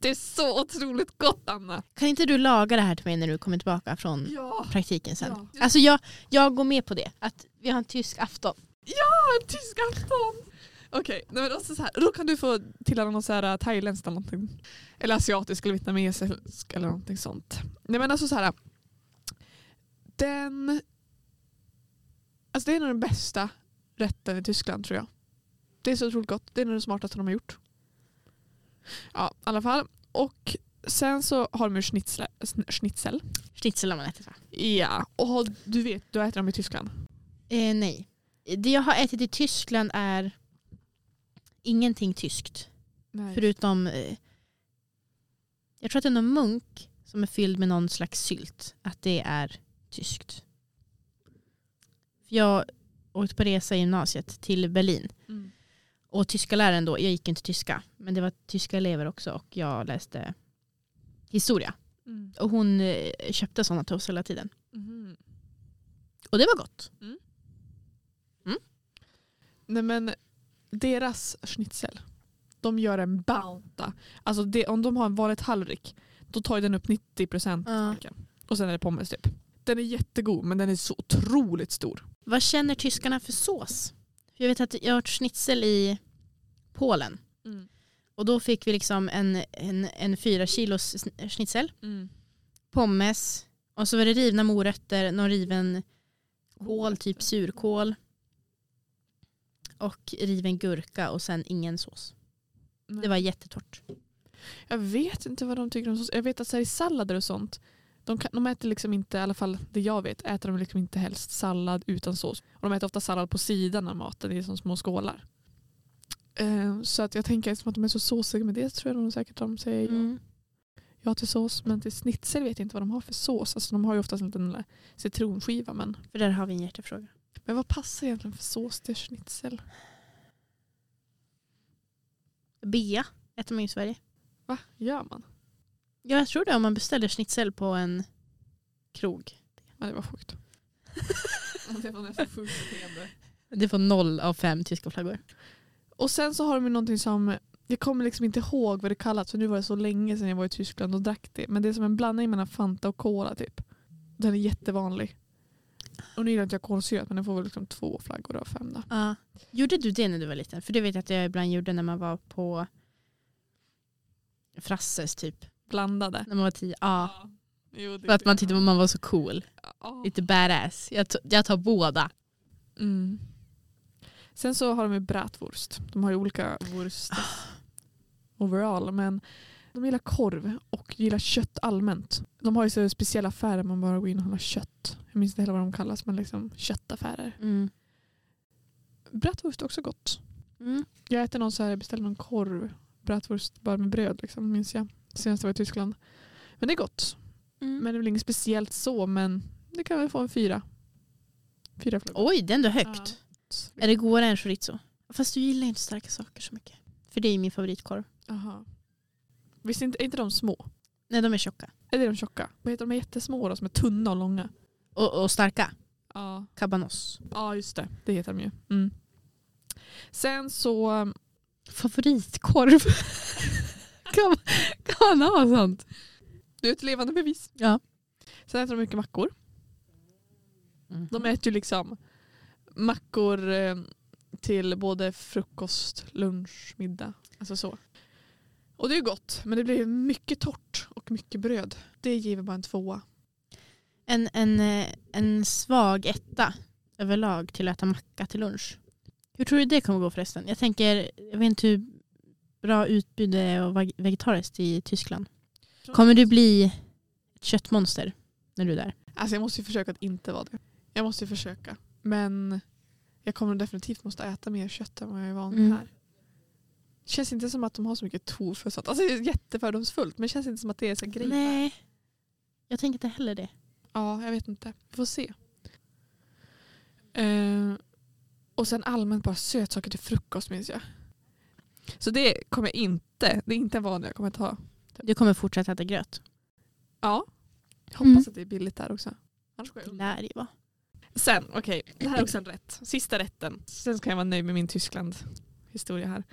Det 0.00 0.10
är 0.10 0.14
så 0.14 0.60
otroligt 0.60 1.18
gott 1.18 1.42
Anna. 1.48 1.82
Kan 1.94 2.08
inte 2.08 2.26
du 2.26 2.38
laga 2.38 2.76
det 2.76 2.82
här 2.82 2.94
till 2.94 3.04
mig 3.04 3.16
när 3.16 3.26
du 3.26 3.38
kommer 3.38 3.58
tillbaka 3.58 3.96
från 3.96 4.26
Ja. 4.30 4.66
praktiken 4.72 5.16
sen? 5.16 5.32
Ja. 5.52 5.60
Alltså 5.64 5.78
jag, 5.78 5.98
jag 6.30 6.54
går 6.54 6.64
med 6.64 6.86
på 6.86 6.94
det. 6.94 7.12
Att 7.18 7.46
vi 7.60 7.70
har 7.70 7.78
en 7.78 7.84
tysk 7.84 8.18
afton. 8.18 8.54
Ja, 8.84 9.40
en 9.40 9.46
tysk 9.48 9.78
afton! 9.92 10.52
Okej, 10.90 11.22
nej 11.30 11.42
men 11.42 11.52
alltså 11.52 11.74
så 11.74 11.82
här, 11.82 11.90
då 11.94 12.12
kan 12.12 12.26
du 12.26 12.36
få 12.36 12.58
tillaga 12.84 13.10
något 13.10 13.24
så 13.24 13.32
här 13.32 13.52
uh, 13.52 13.56
thailändskt 13.56 14.06
eller 14.06 14.14
någonting. 14.14 14.62
Eller 14.98 15.14
asiatisk 15.14 15.64
eller 15.66 15.72
vietnamesisk 15.72 16.72
eller 16.72 16.86
någonting 16.86 17.16
sånt. 17.16 17.58
Nej 17.88 18.00
men 18.00 18.10
alltså 18.10 18.28
så 18.28 18.34
här. 18.34 18.52
Den... 20.18 20.80
Alltså 22.52 22.70
det 22.70 22.76
är 22.76 22.80
nog 22.80 22.88
den 22.88 23.00
bästa 23.00 23.48
rätten 23.96 24.36
i 24.36 24.42
Tyskland 24.42 24.84
tror 24.84 24.96
jag. 24.96 25.06
Det 25.82 25.90
är 25.90 25.96
så 25.96 26.06
otroligt 26.06 26.28
gott. 26.28 26.50
Det 26.52 26.60
är 26.60 26.64
nog 26.64 26.74
det 26.74 26.80
smartaste 26.80 27.16
de 27.16 27.26
har 27.26 27.32
gjort. 27.32 27.58
Ja, 29.14 29.34
i 29.36 29.42
alla 29.44 29.62
fall. 29.62 29.88
Och 30.12 30.56
sen 30.86 31.22
så 31.22 31.48
har 31.52 31.68
de 31.68 31.76
ju 31.76 31.82
schnitzel. 31.82 32.26
schnitzel. 32.68 33.22
Schnitzel 33.54 33.90
har 33.90 33.96
man 33.96 34.06
ätit 34.06 34.26
va? 34.26 34.34
Ja, 34.50 35.06
och 35.16 35.46
du 35.64 35.82
vet, 35.82 36.02
du 36.10 36.22
äter 36.22 36.40
dem 36.40 36.48
i 36.48 36.52
Tyskland. 36.52 36.90
Eh, 37.48 37.74
nej. 37.74 38.08
Det 38.56 38.70
jag 38.70 38.82
har 38.82 38.94
ätit 38.94 39.20
i 39.20 39.28
Tyskland 39.28 39.90
är 39.94 40.30
ingenting 41.62 42.14
tyskt. 42.14 42.68
Nej. 43.10 43.34
Förutom, 43.34 43.86
eh, 43.86 44.16
jag 45.80 45.90
tror 45.90 45.98
att 45.98 46.02
det 46.02 46.08
är 46.08 46.10
någon 46.10 46.32
munk 46.32 46.88
som 47.04 47.22
är 47.22 47.26
fylld 47.26 47.58
med 47.58 47.68
någon 47.68 47.88
slags 47.88 48.24
sylt. 48.24 48.74
Att 48.82 49.02
det 49.02 49.22
är 49.24 49.60
tyskt. 49.90 50.44
För 52.28 52.36
jag 52.36 52.64
åkte 53.12 53.34
på 53.34 53.42
resa 53.44 53.76
i 53.76 53.78
gymnasiet 53.78 54.40
till 54.40 54.70
Berlin. 54.70 55.08
Mm. 55.28 55.50
Och 56.10 56.28
tyska 56.28 56.56
läraren 56.56 56.84
då, 56.84 56.92
jag 56.98 57.10
gick 57.10 57.28
inte 57.28 57.42
tyska, 57.42 57.82
men 57.96 58.14
det 58.14 58.20
var 58.20 58.32
tyska 58.46 58.76
elever 58.76 59.06
också 59.06 59.30
och 59.32 59.56
jag 59.56 59.86
läste 59.86 60.34
historia. 61.30 61.74
Mm. 62.06 62.32
Och 62.40 62.50
hon 62.50 62.80
eh, 62.80 63.12
köpte 63.30 63.64
sådana 63.64 63.84
till 63.84 63.96
oss 63.96 64.08
hela 64.08 64.22
tiden. 64.22 64.48
Mhm. 64.72 65.16
Och 66.30 66.38
det 66.38 66.46
var 66.54 66.58
gott. 66.58 66.90
Nej 69.66 69.82
men 69.82 70.10
deras 70.70 71.36
schnitzel, 71.42 72.00
de 72.60 72.78
gör 72.78 72.98
en 72.98 73.20
bauta. 73.22 73.92
Alltså 74.22 74.44
det, 74.44 74.66
om 74.66 74.82
de 74.82 74.96
har 74.96 75.06
en 75.06 75.14
vanlig 75.14 75.38
tallrik, 75.38 75.96
då 76.28 76.40
tar 76.40 76.60
den 76.60 76.74
upp 76.74 76.86
90% 76.88 77.64
Ja. 78.02 78.10
och 78.48 78.56
sen 78.58 78.68
är 78.68 78.72
det 78.72 78.78
pommes 78.78 79.08
typ. 79.10 79.28
Den 79.68 79.78
är 79.78 79.82
jättegod 79.82 80.44
men 80.44 80.58
den 80.58 80.68
är 80.68 80.76
så 80.76 80.94
otroligt 80.98 81.70
stor. 81.70 82.06
Vad 82.24 82.42
känner 82.42 82.74
tyskarna 82.74 83.20
för 83.20 83.32
sås? 83.32 83.92
För 84.36 84.44
jag 84.44 84.48
vet 84.48 84.60
att 84.60 84.82
jag 84.82 84.90
har 84.92 84.96
varit 84.96 85.08
schnitzel 85.08 85.64
i 85.64 85.98
Polen. 86.72 87.18
Och 88.14 88.24
då 88.24 88.40
fick 88.40 88.66
vi 88.66 88.72
liksom 88.72 89.08
en, 89.08 89.42
en, 89.52 89.88
en 89.96 90.16
fyra 90.16 90.46
kilos 90.46 91.06
schnitzel, 91.28 91.72
pommes 92.70 93.46
och 93.74 93.88
så 93.88 93.96
var 93.96 94.04
det 94.04 94.12
rivna 94.12 94.44
morötter, 94.44 95.12
någon 95.12 95.28
riven 95.28 95.82
kål, 96.58 96.96
typ 96.96 97.22
surkål. 97.22 97.94
Och 99.78 100.14
riven 100.18 100.58
gurka 100.58 101.10
och 101.10 101.22
sen 101.22 101.44
ingen 101.46 101.78
sås. 101.78 102.14
Det 103.02 103.08
var 103.08 103.16
jättetorrt. 103.16 103.82
Jag 104.68 104.78
vet 104.78 105.26
inte 105.26 105.44
vad 105.44 105.56
de 105.56 105.70
tycker 105.70 105.90
om 105.90 105.96
sås. 105.96 106.10
Jag 106.12 106.22
vet 106.22 106.40
att 106.40 106.48
så 106.48 106.56
här, 106.56 106.62
i 106.62 106.66
sallader 106.66 107.14
och 107.14 107.24
sånt, 107.24 107.60
de, 108.08 108.18
kan, 108.18 108.30
de 108.32 108.46
äter 108.46 108.68
liksom 108.68 108.92
inte, 108.92 109.18
i 109.18 109.20
alla 109.20 109.34
fall 109.34 109.58
det 109.72 109.80
jag 109.80 110.02
vet, 110.02 110.22
äter 110.26 110.48
de 110.48 110.58
liksom 110.58 110.80
inte 110.80 110.98
helst 110.98 111.30
sallad 111.30 111.84
utan 111.86 112.16
sås. 112.16 112.42
Och 112.52 112.60
de 112.60 112.72
äter 112.72 112.86
ofta 112.86 113.00
sallad 113.00 113.30
på 113.30 113.38
sidan 113.38 113.88
av 113.88 113.96
maten 113.96 114.32
i 114.32 114.42
som 114.42 114.56
små 114.56 114.76
skålar. 114.76 115.24
Eh, 116.34 116.82
så 116.82 117.02
att 117.02 117.14
jag 117.14 117.24
tänker 117.24 117.54
som 117.54 117.68
att 117.68 117.74
de 117.74 117.84
är 117.84 117.88
så 117.88 117.98
såsiga 117.98 118.44
med 118.44 118.54
det 118.54 118.70
tror 118.70 118.94
jag 118.94 119.04
de 119.04 119.12
säkert 119.12 119.36
de 119.36 119.58
säger 119.58 119.88
ja. 119.88 119.94
Mm. 119.94 120.18
ja 121.00 121.14
till 121.14 121.28
sås. 121.28 121.64
Men 121.64 121.80
till 121.80 121.92
schnitzel 121.92 122.42
vet 122.42 122.58
jag 122.58 122.64
inte 122.64 122.74
vad 122.74 122.82
de 122.82 122.90
har 122.90 123.00
för 123.00 123.14
sås. 123.14 123.56
Alltså, 123.56 123.74
de 123.74 123.84
har 123.84 123.94
ju 123.94 124.00
oftast 124.00 124.20
en 124.20 124.26
liten 124.26 124.64
citronskiva. 124.96 125.74
Men, 125.74 125.96
För 126.12 126.18
där 126.18 126.30
har 126.30 126.46
vi 126.46 126.54
en 126.54 126.62
hjärtefråga. 126.62 127.06
men 127.44 127.56
vad 127.56 127.68
passar 127.68 128.06
egentligen 128.06 128.36
för 128.36 128.44
sås 128.44 128.80
till 128.80 128.96
schnitzel? 128.96 129.62
Bea 132.66 133.06
äter 133.36 133.54
man 133.54 133.62
ju 133.62 133.64
i 133.64 133.68
Sverige. 133.68 133.94
Va? 134.46 134.58
Gör 134.76 135.04
man? 135.10 135.22
Ja, 136.02 136.18
jag 136.18 136.28
tror 136.28 136.44
det 136.44 136.56
om 136.56 136.62
man 136.62 136.74
beställer 136.74 137.08
schnitzel 137.08 137.52
på 137.52 137.64
en 137.64 138.04
krog. 138.92 139.32
Ja, 139.76 139.86
det 139.86 139.92
var 139.92 140.02
sjukt. 140.02 140.36
det 141.82 141.90
var 141.90 142.02
nästan 142.02 142.26
sjukt 142.26 142.52
beteende. 142.70 143.08
Det 143.50 143.68
får 143.68 143.78
noll 143.78 144.20
av 144.20 144.34
fem 144.34 144.64
tyska 144.64 144.90
flaggor. 144.90 145.18
Och 145.96 146.10
sen 146.10 146.34
så 146.34 146.46
har 146.46 146.54
de 146.54 146.64
ju 146.64 146.70
någonting 146.70 146.98
som, 146.98 147.34
jag 147.66 147.80
kommer 147.80 148.04
liksom 148.04 148.24
inte 148.24 148.40
ihåg 148.40 148.82
vad 148.82 148.90
det 148.90 148.94
kallas 148.94 149.30
för 149.30 149.38
nu 149.38 149.46
var 149.46 149.56
det 149.56 149.62
så 149.62 149.74
länge 149.74 150.16
sedan 150.16 150.28
jag 150.28 150.36
var 150.36 150.44
i 150.44 150.48
Tyskland 150.48 150.94
och 150.94 151.02
drack 151.02 151.30
det. 151.32 151.48
Men 151.48 151.62
det 151.62 151.68
är 151.68 151.72
som 151.72 151.84
en 151.84 151.96
blandning 151.96 152.30
mellan 152.30 152.46
Fanta 152.46 152.88
och 152.88 152.96
Cola 152.96 153.34
typ. 153.34 153.60
Den 154.16 154.34
är 154.34 154.38
jättevanlig. 154.38 155.16
Och 156.16 156.24
nu 156.24 156.30
gillar 156.30 156.42
inte 156.42 156.54
jag 156.54 156.62
kolsyrat 156.62 157.08
men 157.08 157.16
den 157.16 157.24
får 157.24 157.34
väl 157.34 157.44
liksom 157.44 157.66
två 157.66 158.00
flaggor 158.04 158.36
av 158.36 158.44
fem 158.44 158.72
då. 158.74 158.82
Ja. 158.90 159.14
Gjorde 159.50 159.76
du 159.76 159.90
det 159.90 160.08
när 160.08 160.18
du 160.18 160.26
var 160.26 160.34
liten? 160.34 160.62
För 160.62 160.72
det 160.72 160.80
vet 160.80 160.94
jag 160.94 161.02
att 161.02 161.10
jag 161.10 161.24
ibland 161.24 161.52
gjorde 161.52 161.72
när 161.72 161.82
man 161.82 161.98
var 161.98 162.16
på 162.16 162.66
Frasses 164.56 165.14
typ. 165.16 165.44
Blandade. 165.68 166.24
När 166.28 166.34
man 166.34 166.44
var 166.44 166.50
tio. 166.50 166.74
Ja. 166.80 167.30
Jo, 167.72 167.98
det 167.98 168.06
För 168.06 168.14
att 168.14 168.24
man 168.24 168.36
tyckte 168.36 168.54
man 168.54 168.76
var 168.76 168.86
så 168.86 168.98
cool. 168.98 169.44
Ja. 169.80 170.02
Lite 170.04 170.22
badass. 170.22 170.88
Jag, 170.92 171.06
jag 171.22 171.44
tar 171.44 171.56
båda. 171.56 172.10
Mm. 172.78 173.18
Sen 174.34 174.54
så 174.54 174.74
har 174.74 174.82
de 174.82 174.92
ju 174.92 175.00
bratwurst. 175.00 175.80
De 175.92 176.04
har 176.04 176.10
ju 176.10 176.16
olika 176.16 176.58
wurst 176.72 177.12
overall. 178.36 178.92
Men 178.92 179.20
de 179.72 179.84
gillar 179.84 179.98
korv 179.98 180.58
och 180.70 181.00
gillar 181.00 181.18
kött 181.18 181.58
allmänt. 181.62 182.22
De 182.40 182.56
har 182.56 182.64
ju 182.64 182.70
så 182.70 182.88
speciella 182.88 183.28
affärer 183.28 183.62
man 183.62 183.80
bara 183.80 183.98
går 183.98 184.08
in 184.08 184.16
och 184.16 184.22
handlar 184.22 184.38
kött. 184.38 184.98
Jag 185.12 185.20
minns 185.20 185.32
inte 185.32 185.42
heller 185.42 185.52
vad 185.52 185.62
de 185.62 185.72
kallas 185.72 186.06
men 186.06 186.16
liksom 186.16 186.50
köttaffärer. 186.56 187.36
Mm. 187.40 187.70
Bratwurst 189.10 189.62
är 189.62 189.64
också 189.64 189.82
gott. 189.82 190.20
Mm. 190.60 190.84
Jag 191.08 191.22
äter 191.22 191.38
någon 191.38 191.52
så 191.52 191.62
här, 191.62 191.70
jag 191.70 191.78
beställde 191.78 192.02
någon 192.02 192.16
korv. 192.16 192.72
Bratwurst 193.02 193.60
bara 193.60 193.76
med 193.76 193.88
bröd 193.88 194.18
liksom, 194.22 194.52
minns 194.52 194.74
jag. 194.74 194.88
Senast 195.14 195.42
jag 195.42 195.48
var 195.48 195.50
i 195.50 195.54
Tyskland. 195.54 195.94
Men 196.58 196.66
det 196.66 196.74
är 196.74 196.76
gott. 196.76 197.16
Mm. 197.60 197.78
Men 197.78 197.84
det 197.84 197.96
är 197.96 197.98
väl 197.98 198.08
inget 198.08 198.22
speciellt 198.22 198.72
så 198.72 199.06
men 199.06 199.42
det 199.72 199.84
kan 199.84 199.98
väl 199.98 200.08
få 200.08 200.18
en 200.18 200.28
fyra. 200.28 200.62
Fyra 201.76 202.00
flaggor. 202.00 202.28
Oj, 202.28 202.42
det 202.42 202.52
är 202.52 202.54
ändå 202.54 202.68
högt. 202.68 203.22
Är 203.76 203.86
det 203.86 203.94
godare 203.94 204.26
än 204.26 204.36
chorizo? 204.36 204.78
Fast 205.12 205.34
du 205.34 205.40
gillar 205.40 205.66
inte 205.66 205.80
starka 205.80 206.10
saker 206.10 206.42
så 206.42 206.54
mycket. 206.54 206.74
För 207.10 207.20
det 207.20 207.28
är 207.28 207.32
ju 207.32 207.38
min 207.38 207.50
favoritkorv. 207.50 208.04
Aha. 208.28 208.64
Visst 209.62 209.82
är 209.82 209.86
inte, 209.86 210.02
är 210.02 210.04
inte 210.04 210.16
de 210.16 210.30
små? 210.30 210.66
Nej, 211.08 211.22
de 211.22 211.34
är 211.34 211.38
tjocka. 211.38 211.70
Är 211.90 211.98
det 211.98 212.06
de 212.06 212.16
tjocka? 212.16 212.50
Vad 212.62 212.72
heter 212.72 212.86
de 212.86 212.94
jättesmå 212.96 213.48
då 213.48 213.56
som 213.56 213.64
är 213.64 213.68
tunna 213.68 214.10
och 214.10 214.16
långa? 214.16 214.48
Och, 214.94 215.22
och 215.22 215.30
starka. 215.30 215.72
Ja. 216.14 216.46
Cabanos. 216.54 217.20
Ja 217.30 217.54
just 217.54 217.76
det, 217.76 217.88
det 218.04 218.12
heter 218.12 218.32
de 218.32 218.40
ju. 218.40 218.50
Mm. 218.70 218.90
Sen 220.10 220.50
så, 220.50 220.90
um, 220.92 221.14
Favoritkorv. 221.70 222.80
kan, 224.12 224.36
kan 224.84 225.22
ha 225.22 225.46
sånt? 225.56 225.86
du 226.60 226.68
är 226.68 226.72
ett 226.72 226.82
levande 226.82 227.12
bevis. 227.12 227.50
Ja. 227.54 227.80
Sen 228.46 228.60
äter 228.60 228.74
de 228.74 228.80
mycket 228.80 228.96
mackor. 228.96 229.34
Mm. 230.90 231.08
De 231.10 231.26
äter 231.26 231.46
ju 231.46 231.50
liksom 231.50 231.96
mackor 232.76 233.50
eh, 233.50 233.76
till 234.40 234.76
både 234.76 235.12
frukost, 235.12 236.04
lunch, 236.12 236.74
middag. 236.76 237.12
Alltså 237.38 237.56
så. 237.56 237.78
Och 238.76 238.88
det 238.88 238.96
är 238.96 239.00
gott, 239.00 239.40
men 239.44 239.58
det 239.58 239.64
blir 239.64 239.86
mycket 239.86 240.40
torrt 240.40 240.88
och 240.90 241.10
mycket 241.10 241.40
bröd. 241.40 241.76
Det 242.00 242.16
ger 242.16 242.42
bara 242.42 242.54
en 242.54 242.62
tvåa. 242.62 243.02
En, 244.06 244.28
en, 244.32 244.60
eh, 244.60 244.86
en 245.12 245.44
svag 245.44 246.06
etta 246.06 246.54
överlag 246.98 247.52
till 247.52 247.68
att 247.68 247.78
äta 247.78 247.86
macka 247.86 248.26
till 248.26 248.40
lunch. 248.40 248.78
Hur 249.32 249.44
tror 249.44 249.58
du 249.58 249.64
det 249.64 249.80
kommer 249.80 249.98
gå 249.98 250.10
förresten? 250.10 250.48
Jag 250.48 250.58
tänker, 250.58 251.10
jag 251.16 251.38
vet 251.38 251.46
inte 251.46 251.68
hur 251.68 251.86
bra 252.62 252.86
utbud 252.86 253.34
och 253.34 253.76
veg- 253.76 253.92
vegetariskt 253.96 254.60
i 254.60 254.80
Tyskland. 254.80 255.28
Kommer 255.92 256.14
du 256.14 256.26
bli 256.26 256.72
ett 257.34 257.44
köttmonster 257.44 258.12
när 258.54 258.64
du 258.64 258.72
är 258.72 258.76
där? 258.76 258.94
Alltså 259.14 259.34
jag 259.34 259.40
måste 259.40 259.60
ju 259.60 259.64
försöka 259.64 259.90
att 259.90 259.96
inte 260.02 260.32
vara 260.32 260.44
det. 260.44 260.58
Jag 260.94 261.04
måste 261.04 261.24
ju 261.24 261.28
försöka. 261.28 261.76
Men 262.02 262.60
jag 263.22 263.34
kommer 263.34 263.54
definitivt 263.54 264.04
måste 264.04 264.24
äta 264.24 264.50
mer 264.50 264.68
kött 264.68 265.00
än 265.00 265.12
vad 265.12 265.20
jag 265.22 265.28
är 265.28 265.34
van 265.34 265.52
Mm. 265.54 265.72
här. 265.72 265.88
Det 267.04 267.10
känns 267.10 267.32
inte 267.32 267.50
som 267.50 267.64
att 267.64 267.74
de 267.74 267.86
har 267.86 267.94
så 267.94 268.04
mycket 268.04 268.24
tofu 268.24 268.66
och 268.66 268.72
sånt. 268.72 268.88
Alltså 268.88 269.04
det 269.04 269.12
är 269.14 269.20
jättefördomsfullt 269.26 270.18
men 270.18 270.22
det 270.22 270.28
känns 270.28 270.46
inte 270.46 270.60
som 270.60 270.70
att 270.70 270.78
det 270.78 270.86
är 270.88 270.94
så 270.94 271.06
grej. 271.06 271.26
Nej, 271.28 271.74
jag 272.68 272.78
tänker 272.80 272.94
inte 272.94 273.08
heller 273.08 273.34
det. 273.34 273.48
Ja, 273.92 274.22
jag 274.24 274.30
vet 274.30 274.48
inte. 274.48 274.72
Vi 274.90 274.96
får 274.96 275.04
se. 275.04 275.32
Eh, 277.12 277.72
och 278.54 278.68
sen 278.68 278.84
allmänt 278.84 279.24
bara 279.24 279.34
sötsaker 279.34 279.90
till 279.90 280.00
frukost 280.00 280.50
minns 280.50 280.68
jag. 280.68 280.80
Så 281.98 282.10
det 282.10 282.42
kommer 282.48 282.68
jag 282.68 282.74
inte, 282.74 283.42
det 283.44 283.54
är 283.54 283.56
inte 283.56 283.78
en 283.78 283.82
vana 283.82 284.06
jag 284.06 284.16
kommer 284.16 284.30
ta. 284.30 284.56
Du 284.96 285.14
kommer 285.14 285.34
fortsätta 285.34 285.72
äta 285.72 285.84
gröt. 285.84 286.22
Ja. 287.00 287.24
Jag 287.90 287.98
hoppas 287.98 288.06
mm. 288.06 288.24
att 288.26 288.34
det 288.34 288.40
är 288.40 288.44
billigt 288.44 288.76
där 288.76 288.92
också. 288.92 289.14
Annars 289.56 289.70
går 289.70 289.82
jag 289.86 289.94
lär 289.94 290.22
ju 290.22 290.28
vara. 290.34 290.46
Sen, 291.14 291.44
okej, 291.54 291.58
okay, 291.58 291.94
det 291.98 292.08
här 292.08 292.18
är 292.18 292.22
också 292.22 292.38
en 292.38 292.44
rätt. 292.44 292.80
Sista 292.82 293.18
rätten. 293.18 293.62
Sen 293.66 293.98
ska 293.98 294.10
jag 294.10 294.16
vara 294.16 294.24
nöjd 294.24 294.44
med 294.44 294.54
min 294.54 294.68
Tyskland-historia 294.68 296.06
här. 296.06 296.24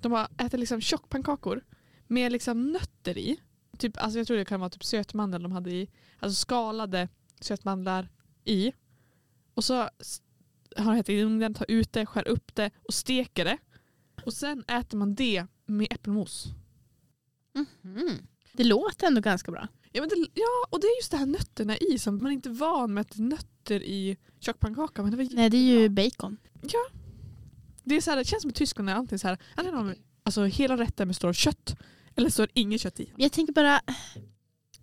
De 0.00 0.12
har 0.12 0.28
ätit 0.38 0.60
liksom 0.60 0.80
tjockpannkakor 0.80 1.64
med 2.06 2.32
liksom 2.32 2.72
nötter 2.72 3.18
i. 3.18 3.40
Typ, 3.78 4.02
alltså 4.02 4.18
jag 4.18 4.26
tror 4.26 4.36
det 4.36 4.44
kan 4.44 4.60
vara 4.60 4.70
typ 4.70 4.84
sötmandel 4.84 5.42
de 5.42 5.52
hade 5.52 5.70
i. 5.70 5.90
Alltså 6.18 6.40
skalade 6.40 7.08
sötmandlar 7.40 8.08
i. 8.44 8.72
Och 9.54 9.64
så 9.64 9.88
har 10.76 11.02
det 11.02 11.08
i 11.08 11.22
ugnen, 11.22 11.54
tar 11.54 11.70
ut 11.70 11.92
det, 11.92 12.06
skär 12.06 12.28
upp 12.28 12.54
det 12.54 12.70
och 12.88 12.94
steker 12.94 13.44
det. 13.44 13.58
Och 14.26 14.34
sen 14.34 14.64
äter 14.68 14.98
man 14.98 15.14
det 15.14 15.46
med 15.66 15.86
äppelmos. 15.90 16.46
-hmm. 17.54 18.26
Det 18.52 18.64
låter 18.64 19.06
ändå 19.06 19.20
ganska 19.20 19.52
bra. 19.52 19.68
Ja, 19.92 20.02
men 20.02 20.08
det, 20.08 20.16
ja, 20.34 20.66
och 20.70 20.80
det 20.80 20.86
är 20.86 20.98
just 20.98 21.10
det 21.10 21.16
här 21.16 21.26
nötterna 21.26 21.76
i 21.76 21.98
som 21.98 22.16
man 22.16 22.26
är 22.26 22.30
inte 22.30 22.50
van 22.50 22.94
med 22.94 23.00
att 23.00 23.10
det 23.10 23.22
är 23.22 23.24
nötter 23.24 23.82
i 23.82 24.16
tjockpannkaka. 24.40 25.02
Men 25.02 25.10
det 25.10 25.16
var 25.16 25.28
Nej, 25.32 25.50
det 25.50 25.56
är 25.56 25.80
ju 25.80 25.88
bacon. 25.88 26.36
Ja. 26.62 26.98
Det, 27.84 27.94
är 27.94 28.00
så 28.00 28.10
här, 28.10 28.18
det 28.18 28.24
känns 28.24 28.42
som 28.42 28.50
i 28.50 28.54
Tyskland 28.54 28.90
är 28.90 28.94
alltid 28.94 29.20
så 29.20 29.28
här, 29.28 29.38
alltså 30.22 30.44
hela 30.44 30.76
rätten 30.76 31.08
består 31.08 31.28
av 31.28 31.32
kött 31.32 31.76
eller 32.16 32.30
så 32.30 32.42
är 32.42 32.46
det 32.46 32.60
inget 32.60 32.80
kött 32.80 33.00
i. 33.00 33.12
Jag 33.16 33.32
tänker 33.32 33.52
bara, 33.52 33.80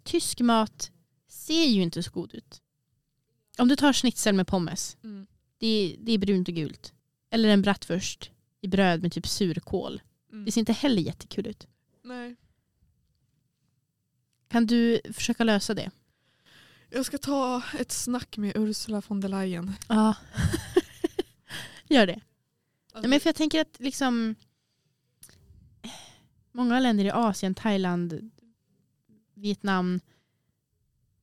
tysk 0.04 0.40
mat 0.42 0.92
ser 1.30 1.66
ju 1.66 1.82
inte 1.82 2.04
så 2.04 2.12
god 2.12 2.34
ut. 2.34 2.62
Om 3.58 3.68
du 3.68 3.76
tar 3.76 3.94
schnitzel 3.94 4.36
med 4.36 4.48
pommes, 4.48 4.98
mm. 5.04 5.28
det, 5.58 5.96
det 6.00 6.12
är 6.12 6.18
brunt 6.18 6.48
och 6.48 6.56
gult. 6.56 6.94
Eller 7.30 7.50
en 7.50 7.62
bratwurst 7.62 8.32
i 8.66 8.68
bröd 8.68 9.02
med 9.02 9.12
typ 9.12 9.28
surkål. 9.28 10.02
Mm. 10.32 10.46
Det 10.46 10.52
ser 10.52 10.62
inte 10.62 10.74
heller 10.74 11.02
jättekul 11.02 11.48
ut. 11.48 11.68
Nej. 12.04 12.36
Kan 14.48 14.68
du 14.68 15.02
försöka 15.14 15.44
lösa 15.44 15.74
det? 15.74 15.92
Jag 16.90 17.06
ska 17.06 17.18
ta 17.18 17.62
ett 17.80 17.92
snack 17.92 18.38
med 18.38 18.52
Ursula 18.56 19.02
von 19.08 19.22
der 19.22 19.30
Leyen. 19.30 19.74
Ja, 19.90 20.16
gör 21.88 22.08
det. 22.08 22.22
Alltså, 22.94 23.10
men 23.10 23.20
för 23.20 23.28
jag 23.30 23.36
tänker 23.36 23.62
att 23.62 23.80
liksom 23.80 24.36
många 26.52 26.80
länder 26.80 27.06
i 27.06 27.12
Asien, 27.12 27.56
Thailand, 27.56 28.32
Vietnam, 29.34 30.00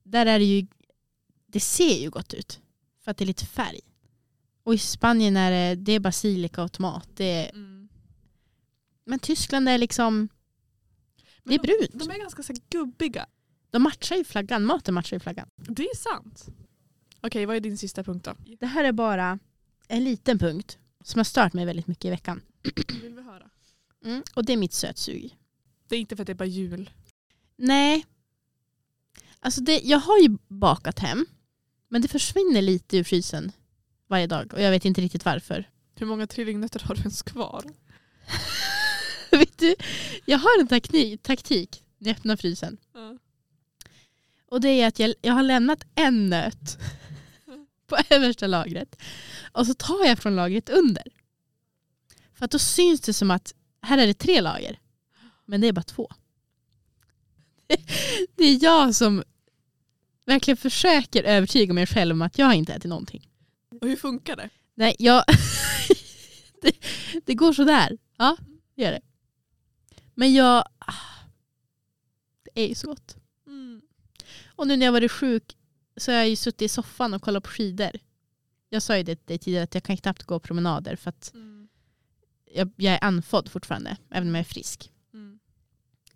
där 0.03 0.27
är 0.27 0.39
det 0.39 0.45
ju, 0.45 0.67
det 1.47 1.61
ser 1.61 1.99
ju 2.03 2.11
gott 2.11 2.35
ut. 2.35 2.61
För 3.01 3.11
att 3.11 3.17
det 3.17 3.25
är 3.25 3.27
lite 3.27 3.47
färg. 3.47 3.81
Och 4.63 4.75
i 4.75 4.79
Spanien 4.79 5.37
är 5.37 5.51
det, 5.51 5.83
det 5.83 5.93
är 5.93 6.01
basilika 6.01 6.63
och 6.63 6.73
tomat. 6.73 7.09
Det 7.15 7.25
är, 7.25 7.51
mm. 7.51 7.89
Men 9.05 9.19
Tyskland 9.19 9.69
är 9.69 9.79
liksom 9.79 10.29
det 11.45 11.55
är 11.55 11.59
brunt. 11.59 11.93
De, 11.93 11.99
de 11.99 12.11
är 12.11 12.19
ganska 12.19 12.43
så 12.43 12.55
gubbiga. 12.71 13.27
De 13.71 13.83
matchar 13.83 14.17
ju 14.17 14.25
flaggan. 14.25 14.65
Maten 14.65 14.95
matchar 14.95 15.17
ju 15.17 15.21
flaggan. 15.21 15.49
Det 15.57 15.83
är 15.83 15.97
sant. 15.97 16.47
Okej, 17.21 17.47
vad 17.47 17.57
är 17.57 17.61
din 17.61 17.79
sista 17.79 18.05
punkt 18.05 18.25
då? 18.25 18.35
Det 18.61 18.67
här 18.67 18.85
är 18.85 18.93
bara 18.93 19.39
en 19.89 20.05
liten 20.05 20.39
punkt 20.39 20.79
som 21.05 21.19
har 21.19 21.25
stört 21.25 21.53
mig 21.53 21.65
väldigt 21.65 21.87
mycket 21.87 22.05
i 22.05 22.11
veckan. 22.11 22.41
Vill 23.03 23.15
vi 23.15 23.23
höra? 23.23 23.51
Mm, 24.05 24.23
och 24.35 24.45
det 24.45 24.53
är 24.53 24.57
mitt 24.57 24.73
sötsug. 24.73 25.37
Det 25.89 25.97
är 25.97 26.01
inte 26.01 26.17
för 26.17 26.23
att 26.23 26.27
det 26.27 26.33
är 26.33 26.35
bara 26.35 26.45
jul. 26.45 26.91
Nej. 27.57 28.07
Alltså 29.41 29.61
det, 29.61 29.81
jag 29.85 29.99
har 29.99 30.19
ju 30.19 30.39
bakat 30.49 30.99
hem. 30.99 31.27
Men 31.89 32.03
det 32.03 32.09
försvinner 32.09 32.63
lite 32.63 32.97
ur 32.97 33.05
frysen 33.05 33.53
varje 34.13 34.27
dag. 34.27 34.55
Och 34.55 34.61
jag 34.61 34.71
vet 34.71 34.85
inte 34.85 35.01
riktigt 35.01 35.25
varför. 35.25 35.69
Hur 35.95 36.07
många 36.07 36.27
trillingnötter 36.27 36.81
har 36.81 36.95
du 36.95 37.01
ens 37.01 37.23
kvar? 37.23 37.65
Vet 39.31 39.59
du, 39.59 39.75
jag 40.25 40.39
har 40.39 40.61
en 40.61 40.69
taktik, 40.69 41.23
taktik 41.23 41.85
när 41.99 42.09
jag 42.11 42.17
öppnar 42.17 42.37
frysen. 42.37 42.77
Mm. 42.95 43.19
Och 44.47 44.61
det 44.61 44.69
är 44.69 44.87
att 44.87 44.99
jag, 44.99 45.15
jag 45.21 45.33
har 45.33 45.43
lämnat 45.43 45.85
en 45.95 46.31
nöt 46.31 46.79
på 47.87 47.97
översta 48.11 48.47
lagret. 48.47 49.03
Och 49.53 49.67
så 49.67 49.75
tar 49.75 50.05
jag 50.07 50.19
från 50.19 50.37
lagret 50.37 50.69
under. 50.69 51.05
För 52.35 52.45
att 52.45 52.51
då 52.51 52.59
syns 52.59 53.01
det 53.01 53.13
som 53.13 53.31
att 53.31 53.55
här 53.83 53.99
är 53.99 54.07
det 54.07 54.15
tre 54.15 54.41
lager. 54.41 54.79
Men 55.45 55.61
det 55.61 55.69
är 55.69 55.73
bara 55.73 55.83
två. 55.83 56.13
Det 58.37 58.45
är 58.45 58.65
jag 58.65 58.95
som 58.95 59.25
verkligen 60.27 60.57
försöker 60.57 61.23
övertyga 61.23 61.73
mig 61.73 61.87
själv 61.87 62.13
om 62.13 62.23
att 62.23 62.39
jag 62.39 62.55
inte 62.55 62.73
ätit 62.73 62.89
någonting. 62.89 63.32
Och 63.83 63.89
hur 63.89 63.97
funkar 63.97 64.37
det? 64.37 64.51
Nej, 64.75 64.97
jag... 64.99 65.25
det, 66.63 66.77
det 67.25 67.35
går 67.35 67.53
sådär. 67.53 67.99
Ja, 68.17 68.37
det 68.75 68.83
gör 68.83 68.93
det. 68.93 69.01
Men 70.15 70.35
jag... 70.35 70.65
Ah, 70.79 70.95
det 72.45 72.61
är 72.61 72.69
ju 72.69 72.75
så 72.75 72.87
gott. 72.87 73.17
Mm. 73.47 73.83
Och 74.47 74.67
nu 74.67 74.77
när 74.77 74.87
jag 74.87 74.93
varit 74.93 75.13
sjuk 75.13 75.57
så 75.97 76.13
har 76.13 76.19
jag 76.19 76.29
ju 76.29 76.37
suttit 76.37 76.63
i 76.63 76.69
soffan 76.69 77.15
och 77.15 77.23
kollat 77.23 77.45
på 77.45 77.51
skidor. 77.51 77.91
Jag 78.69 78.83
sa 78.83 78.97
ju 78.97 79.03
det 79.03 79.17
till 79.17 79.27
dig 79.27 79.39
tidigare 79.39 79.65
att 79.65 79.75
jag 79.75 79.83
kan 79.85 79.97
knappt 79.97 80.23
gå 80.23 80.41
promenader 80.41 80.97
för 80.97 81.09
att 81.11 81.35
mm. 81.35 81.69
jag, 82.55 82.73
jag, 82.77 82.95
är 82.95 83.05
andfådd 83.05 83.49
fortfarande, 83.49 83.97
även 84.11 84.29
om 84.29 84.35
jag 84.35 84.41
är 84.41 84.45
frisk. 84.45 84.93
Mm. 85.15 85.41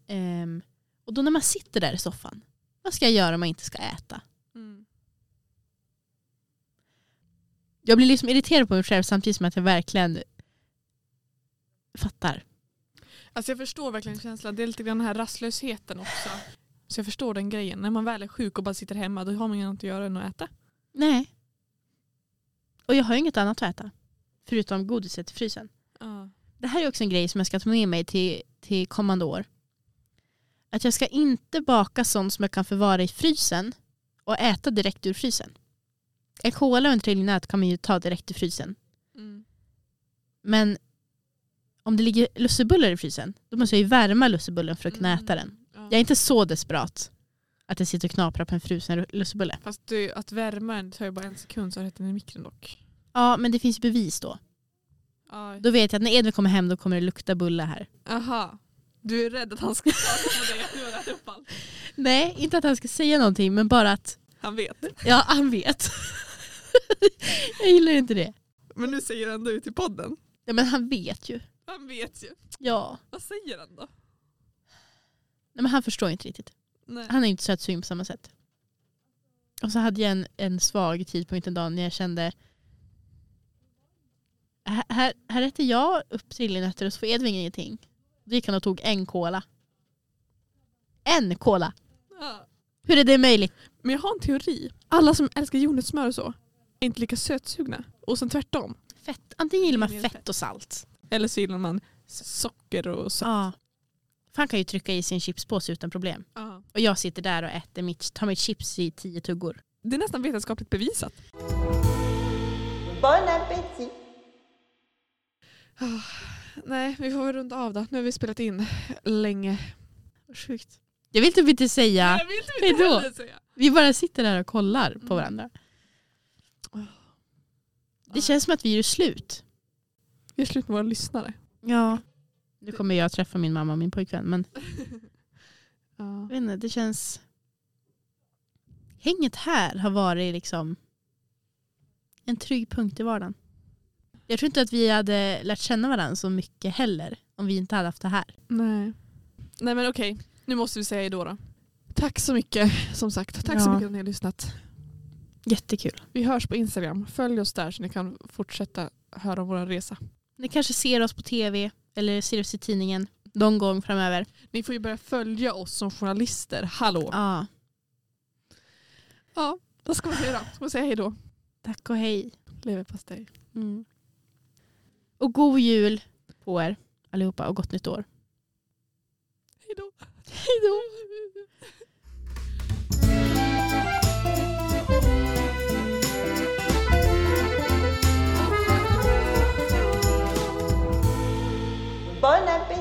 Um, 0.09 0.63
och 1.05 1.15
då 1.15 1.23
när 1.23 1.31
man 1.31 1.43
sitter 1.43 1.81
där 1.81 1.93
i 1.93 1.99
soffan, 1.99 2.45
vad 2.83 2.95
ska 2.95 3.05
jag 3.05 3.15
göra 3.15 3.35
om 3.35 3.43
jag 3.43 3.49
inte 3.49 3.65
ska 3.65 3.79
äta? 3.79 4.21
Mm. 4.55 4.86
Jag 7.89 7.99
blir 7.99 8.07
liksom 8.07 8.29
irriterad 8.29 8.69
på 8.69 8.75
mig 8.75 8.83
själv 8.83 9.03
samtidigt 9.03 9.37
som 9.37 9.47
att 9.47 9.57
jag 9.57 9.63
verkligen 9.63 10.23
fattar. 11.99 12.45
Alltså 13.33 13.51
jag 13.51 13.59
förstår 13.59 13.91
verkligen 13.91 14.21
känslan. 14.21 14.57
Det 14.57 14.63
är 14.63 14.67
lite 14.67 14.83
grann 14.83 14.99
den 14.99 15.07
här 15.07 15.15
rastlösheten 15.15 16.01
också. 16.01 16.29
Så 16.89 16.99
jag 16.99 17.07
förstår 17.07 17.35
den 17.35 17.51
grejen. 17.51 17.79
När 17.79 17.91
man 17.91 18.05
väl 18.05 18.23
är 18.23 18.29
sjuk 18.29 18.59
och 18.59 18.65
bara 18.65 18.75
sitter 18.75 18.95
hemma 18.95 19.25
då 19.25 19.33
har 19.33 19.49
man 19.49 19.57
inget 19.57 19.75
att 19.75 19.83
göra 19.83 20.07
än 20.07 20.17
att 20.17 20.35
äta. 20.35 20.49
Nej. 20.93 21.31
Och 22.87 22.95
jag 22.95 23.05
har 23.05 23.15
inget 23.15 23.37
annat 23.37 23.63
att 23.63 23.71
äta. 23.71 23.91
Förutom 24.49 24.87
godiset 24.87 25.31
i 25.31 25.35
frysen. 25.35 25.69
Uh. 26.03 26.27
Det 26.59 26.67
här 26.67 26.83
är 26.83 26.89
också 26.89 27.05
en 27.05 27.11
grej 27.11 27.29
som 27.29 27.39
jag 27.39 27.47
ska 27.47 27.61
ta 27.61 27.69
med 27.69 27.89
mig 27.89 28.05
till, 28.05 28.43
till 28.61 28.87
kommande 28.87 29.25
år. 29.25 29.45
Att 30.71 30.85
jag 30.85 30.95
ska 30.95 31.07
inte 31.07 31.61
baka 31.61 32.05
sånt 32.05 32.33
som 32.33 32.43
jag 32.43 32.51
kan 32.51 32.65
förvara 32.65 33.03
i 33.03 33.09
frysen 33.09 33.73
och 34.25 34.39
äta 34.39 34.71
direkt 34.71 35.07
ur 35.07 35.15
frysen. 35.15 35.59
En 36.43 36.53
kola 36.53 36.89
och 36.89 36.93
en 36.93 37.01
trillingnöt 37.01 37.47
kan 37.47 37.61
man 37.61 37.69
ju 37.69 37.77
ta 37.77 37.99
direkt 37.99 38.31
ur 38.31 38.35
frysen. 38.35 38.75
Mm. 39.17 39.45
Men 40.43 40.79
om 41.83 41.97
det 41.97 42.03
ligger 42.03 42.29
lussebullar 42.35 42.91
i 42.91 42.97
frysen, 42.97 43.35
då 43.49 43.57
måste 43.57 43.77
jag 43.77 43.83
ju 43.83 43.87
värma 43.89 44.29
lussebullen 44.29 44.77
för 44.77 44.89
att 44.89 44.95
kunna 44.95 45.15
äta 45.15 45.35
den. 45.35 45.49
Mm, 45.49 45.85
jag 45.85 45.93
är 45.93 45.99
inte 46.01 46.17
så 46.17 46.45
desperat 46.45 47.11
att 47.67 47.79
jag 47.79 47.89
sitter 47.89 48.09
och 48.09 48.13
knaprar 48.13 48.45
på 48.45 48.55
en 48.55 48.61
frusen 48.61 49.07
lussebulle. 49.09 49.59
Fast 49.65 49.87
du, 49.87 50.13
att 50.13 50.33
värma 50.33 50.75
den 50.75 50.91
tar 50.91 51.05
ju 51.05 51.11
bara 51.11 51.27
en 51.27 51.37
sekund 51.37 51.75
så 51.75 51.81
har 51.81 51.93
den 51.97 52.09
i 52.09 52.13
mikron 52.13 52.43
dock. 52.43 52.83
Ja, 53.13 53.37
men 53.37 53.53
det 53.53 53.59
finns 53.59 53.81
bevis 53.81 54.21
då. 54.21 54.39
Aj. 55.31 55.61
Då 55.61 55.71
vet 55.71 55.93
jag 55.93 55.99
att 55.99 56.03
när 56.03 56.11
Edvin 56.11 56.33
kommer 56.33 56.51
hem 56.51 56.69
då 56.69 56.77
kommer 56.77 56.97
det 56.97 57.03
lukta 57.07 57.35
bulle 57.35 57.63
här. 57.63 57.87
Aha. 58.09 58.59
Du 59.01 59.27
är 59.27 59.31
rädd 59.31 59.53
att 59.53 59.61
han 59.61 59.75
ska 59.75 59.91
säga 60.47 60.65
allt? 61.25 61.49
Nej, 61.95 62.35
inte 62.39 62.59
att 62.59 62.65
han 62.65 62.77
ska 62.77 62.89
säga 62.89 63.19
någonting 63.19 63.55
men 63.55 63.69
bara 63.69 63.93
att... 63.93 64.19
Han 64.39 64.57
vet. 64.57 64.85
Ja, 65.05 65.23
han 65.27 65.51
vet. 65.51 65.91
jag 67.61 67.71
gillar 67.71 67.93
inte 67.93 68.15
det. 68.15 68.33
Men 68.75 68.91
nu 68.91 69.01
säger 69.01 69.27
han 69.27 69.35
ändå 69.35 69.51
ut 69.51 69.67
i 69.67 69.73
podden. 69.73 70.17
Ja, 70.45 70.53
men 70.53 70.67
han 70.67 70.89
vet 70.89 71.29
ju. 71.29 71.41
Han 71.67 71.87
vet 71.87 72.23
ju. 72.23 72.29
Ja. 72.59 72.99
Vad 73.11 73.23
säger 73.23 73.59
han 73.59 73.77
då? 73.77 73.89
Nej, 75.53 75.63
men 75.63 75.67
han 75.67 75.83
förstår 75.83 76.11
inte 76.11 76.29
riktigt. 76.29 76.53
Nej. 76.87 77.07
Han 77.11 77.25
är 77.25 77.29
inte 77.29 77.43
sötsugn 77.43 77.81
på 77.81 77.87
samma 77.87 78.05
sätt. 78.05 78.31
Och 79.63 79.73
så 79.73 79.79
hade 79.79 80.01
jag 80.01 80.11
en, 80.11 80.27
en 80.37 80.61
svag 80.61 81.07
tidpunkt 81.07 81.47
en 81.47 81.55
dag 81.55 81.73
när 81.73 81.83
jag 81.83 81.93
kände 81.93 82.33
här, 84.89 85.13
här 85.29 85.43
äter 85.43 85.67
jag 85.67 86.03
upp 86.11 86.29
trillingnötter 86.29 86.87
och 86.87 86.93
så 86.93 86.99
får 86.99 87.09
Edvin 87.09 87.35
ingenting. 87.35 87.79
Då 88.25 88.35
gick 88.35 88.47
han 88.47 88.55
och 88.55 88.63
tog 88.63 88.81
en 88.83 89.07
kola. 89.07 89.43
En 91.05 91.37
kola! 91.37 91.73
Ja. 92.21 92.47
Hur 92.83 92.99
är 92.99 93.05
det 93.05 93.19
möjligt? 93.19 93.53
Men 93.83 93.93
jag 93.93 94.01
har 94.01 94.15
en 94.15 94.21
teori. 94.21 94.71
Alla 94.89 95.15
som 95.15 95.29
älskar 95.35 95.59
jordnötssmör 95.59 96.07
och 96.07 96.15
så 96.15 96.33
inte 96.81 97.01
lika 97.01 97.17
sötsugna. 97.17 97.85
Och 98.01 98.19
sen 98.19 98.29
tvärtom. 98.31 98.75
Fett. 98.97 99.35
Antingen 99.37 99.67
gillar 99.67 99.79
man 99.79 100.01
fett 100.03 100.29
och 100.29 100.37
salt. 100.37 100.87
Eller 101.11 101.29
så 101.29 101.41
gillar 101.41 101.59
man 101.59 101.81
socker 102.07 102.89
och 102.89 103.13
sött. 103.13 103.29
Ja. 103.29 103.53
han 104.35 104.49
kan 104.49 104.59
ju 104.59 104.65
trycka 104.65 104.93
i 104.93 105.03
sin 105.03 105.21
chipspåse 105.21 105.73
utan 105.73 105.91
problem. 105.91 106.25
Ja. 106.35 106.63
Och 106.75 106.81
jag 106.81 106.99
sitter 106.99 107.23
där 107.23 107.43
och 107.43 107.49
äter 107.49 107.83
mitt, 107.83 108.15
tar 108.15 108.27
mitt 108.27 108.39
chips 108.39 108.79
i 108.79 108.91
tio 108.91 109.21
tuggor. 109.21 109.61
Det 109.83 109.97
är 109.97 109.99
nästan 109.99 110.23
vetenskapligt 110.23 110.71
bevisat. 110.71 111.13
Bon 113.03 113.29
appétit! 113.29 113.93
Oh, 115.81 116.05
nej, 116.65 116.97
vi 116.99 117.11
får 117.11 117.25
väl 117.25 117.33
runda 117.33 117.57
av 117.57 117.73
då. 117.73 117.87
Nu 117.91 117.99
har 117.99 118.03
vi 118.03 118.13
spelat 118.13 118.41
in 118.41 118.67
länge. 119.03 119.59
Sjukt. 120.35 120.81
Jag 121.11 121.23
vill 121.23 121.33
typ 121.33 121.49
inte 121.49 121.69
säga 121.69 122.21
hejdå. 122.61 123.03
Vi 123.55 123.71
bara 123.71 123.93
sitter 123.93 124.23
där 124.23 124.41
och 124.41 124.47
kollar 124.47 124.91
på 124.91 124.99
mm. 124.99 125.17
varandra. 125.17 125.51
Det 128.15 128.23
känns 128.23 128.45
som 128.45 128.55
att 128.55 128.65
vi 128.65 128.79
är 128.79 128.83
slut. 128.83 129.45
Vi 130.35 130.43
är 130.43 130.47
slut 130.47 130.69
med 130.69 130.73
våra 130.73 130.83
lyssnare. 130.83 131.33
Ja. 131.61 131.99
Nu 132.59 132.73
kommer 132.73 132.95
jag 132.95 133.13
träffa 133.13 133.39
min 133.39 133.53
mamma 133.53 133.73
och 133.73 133.79
min 133.79 133.91
pojkvän. 133.91 134.25
Men... 134.25 134.45
Ja. 135.99 136.29
Jag 136.31 136.37
inte, 136.37 136.57
det 136.57 136.69
känns... 136.69 137.21
Hänget 138.99 139.37
här 139.37 139.79
har 139.79 139.91
varit 139.91 140.33
liksom 140.33 140.77
en 142.25 142.37
trygg 142.37 142.69
punkt 142.69 143.01
i 143.01 143.03
vardagen. 143.03 143.35
Jag 144.27 144.39
tror 144.39 144.47
inte 144.47 144.61
att 144.61 144.73
vi 144.73 144.89
hade 144.89 145.43
lärt 145.43 145.59
känna 145.59 145.89
varandra 145.89 146.17
så 146.17 146.31
mycket 146.31 146.75
heller 146.75 147.19
om 147.37 147.47
vi 147.47 147.57
inte 147.57 147.75
hade 147.75 147.89
haft 147.89 148.03
det 148.03 148.09
här. 148.09 148.25
Nej, 148.49 148.93
Nej 149.61 149.75
men 149.75 149.89
okej, 149.89 150.19
nu 150.45 150.55
måste 150.55 150.79
vi 150.79 150.85
säga 150.85 151.01
hejdå 151.01 151.25
då. 151.25 151.37
Tack 151.95 152.19
så 152.19 152.35
mycket 152.35 152.73
som 152.95 153.11
sagt. 153.11 153.47
Tack 153.47 153.57
ja. 153.57 153.61
så 153.61 153.71
mycket 153.71 153.87
att 153.87 153.93
ni 153.93 153.99
har 153.99 154.05
lyssnat. 154.05 154.55
Jättekul. 155.49 156.01
Vi 156.13 156.23
hörs 156.23 156.47
på 156.47 156.57
Instagram. 156.57 157.07
Följ 157.07 157.41
oss 157.41 157.53
där 157.53 157.71
så 157.71 157.83
ni 157.83 157.89
kan 157.89 158.19
fortsätta 158.25 158.91
höra 159.11 159.43
om 159.43 159.49
vår 159.49 159.67
resa. 159.67 159.97
Ni 160.37 160.49
kanske 160.49 160.73
ser 160.73 161.01
oss 161.01 161.13
på 161.13 161.23
tv 161.23 161.71
eller 161.95 162.21
ser 162.21 162.41
oss 162.41 162.55
i 162.55 162.59
tidningen 162.59 163.07
någon 163.35 163.59
gång 163.59 163.83
framöver. 163.83 164.27
Ni 164.51 164.63
får 164.63 164.73
ju 164.73 164.79
börja 164.79 164.97
följa 164.97 165.55
oss 165.55 165.73
som 165.73 165.91
journalister. 165.91 166.63
Hallå! 166.63 167.09
Ja. 167.13 167.47
Ja, 169.35 169.59
vad 169.85 169.97
ska 169.97 170.09
man 170.09 170.19
säga 170.19 170.33
då? 170.33 170.39
Ska 170.39 170.65
man 170.65 170.71
säga 170.71 170.85
hej 170.85 170.97
då? 170.97 171.15
Tack 171.63 171.91
och 171.91 171.97
hej. 171.97 172.33
Leverpastej. 172.63 173.27
Mm. 173.55 173.85
Och 175.19 175.33
god 175.33 175.61
jul 175.61 176.01
på 176.45 176.63
er 176.63 176.77
allihopa 177.11 177.49
och 177.49 177.57
gott 177.57 177.73
nytt 177.73 177.87
år. 177.87 178.05
Hej 179.67 179.75
då. 179.77 179.91
Hej 180.27 180.61
då. 180.63 180.81
Bonne 192.27 192.49
appétit! 192.49 192.76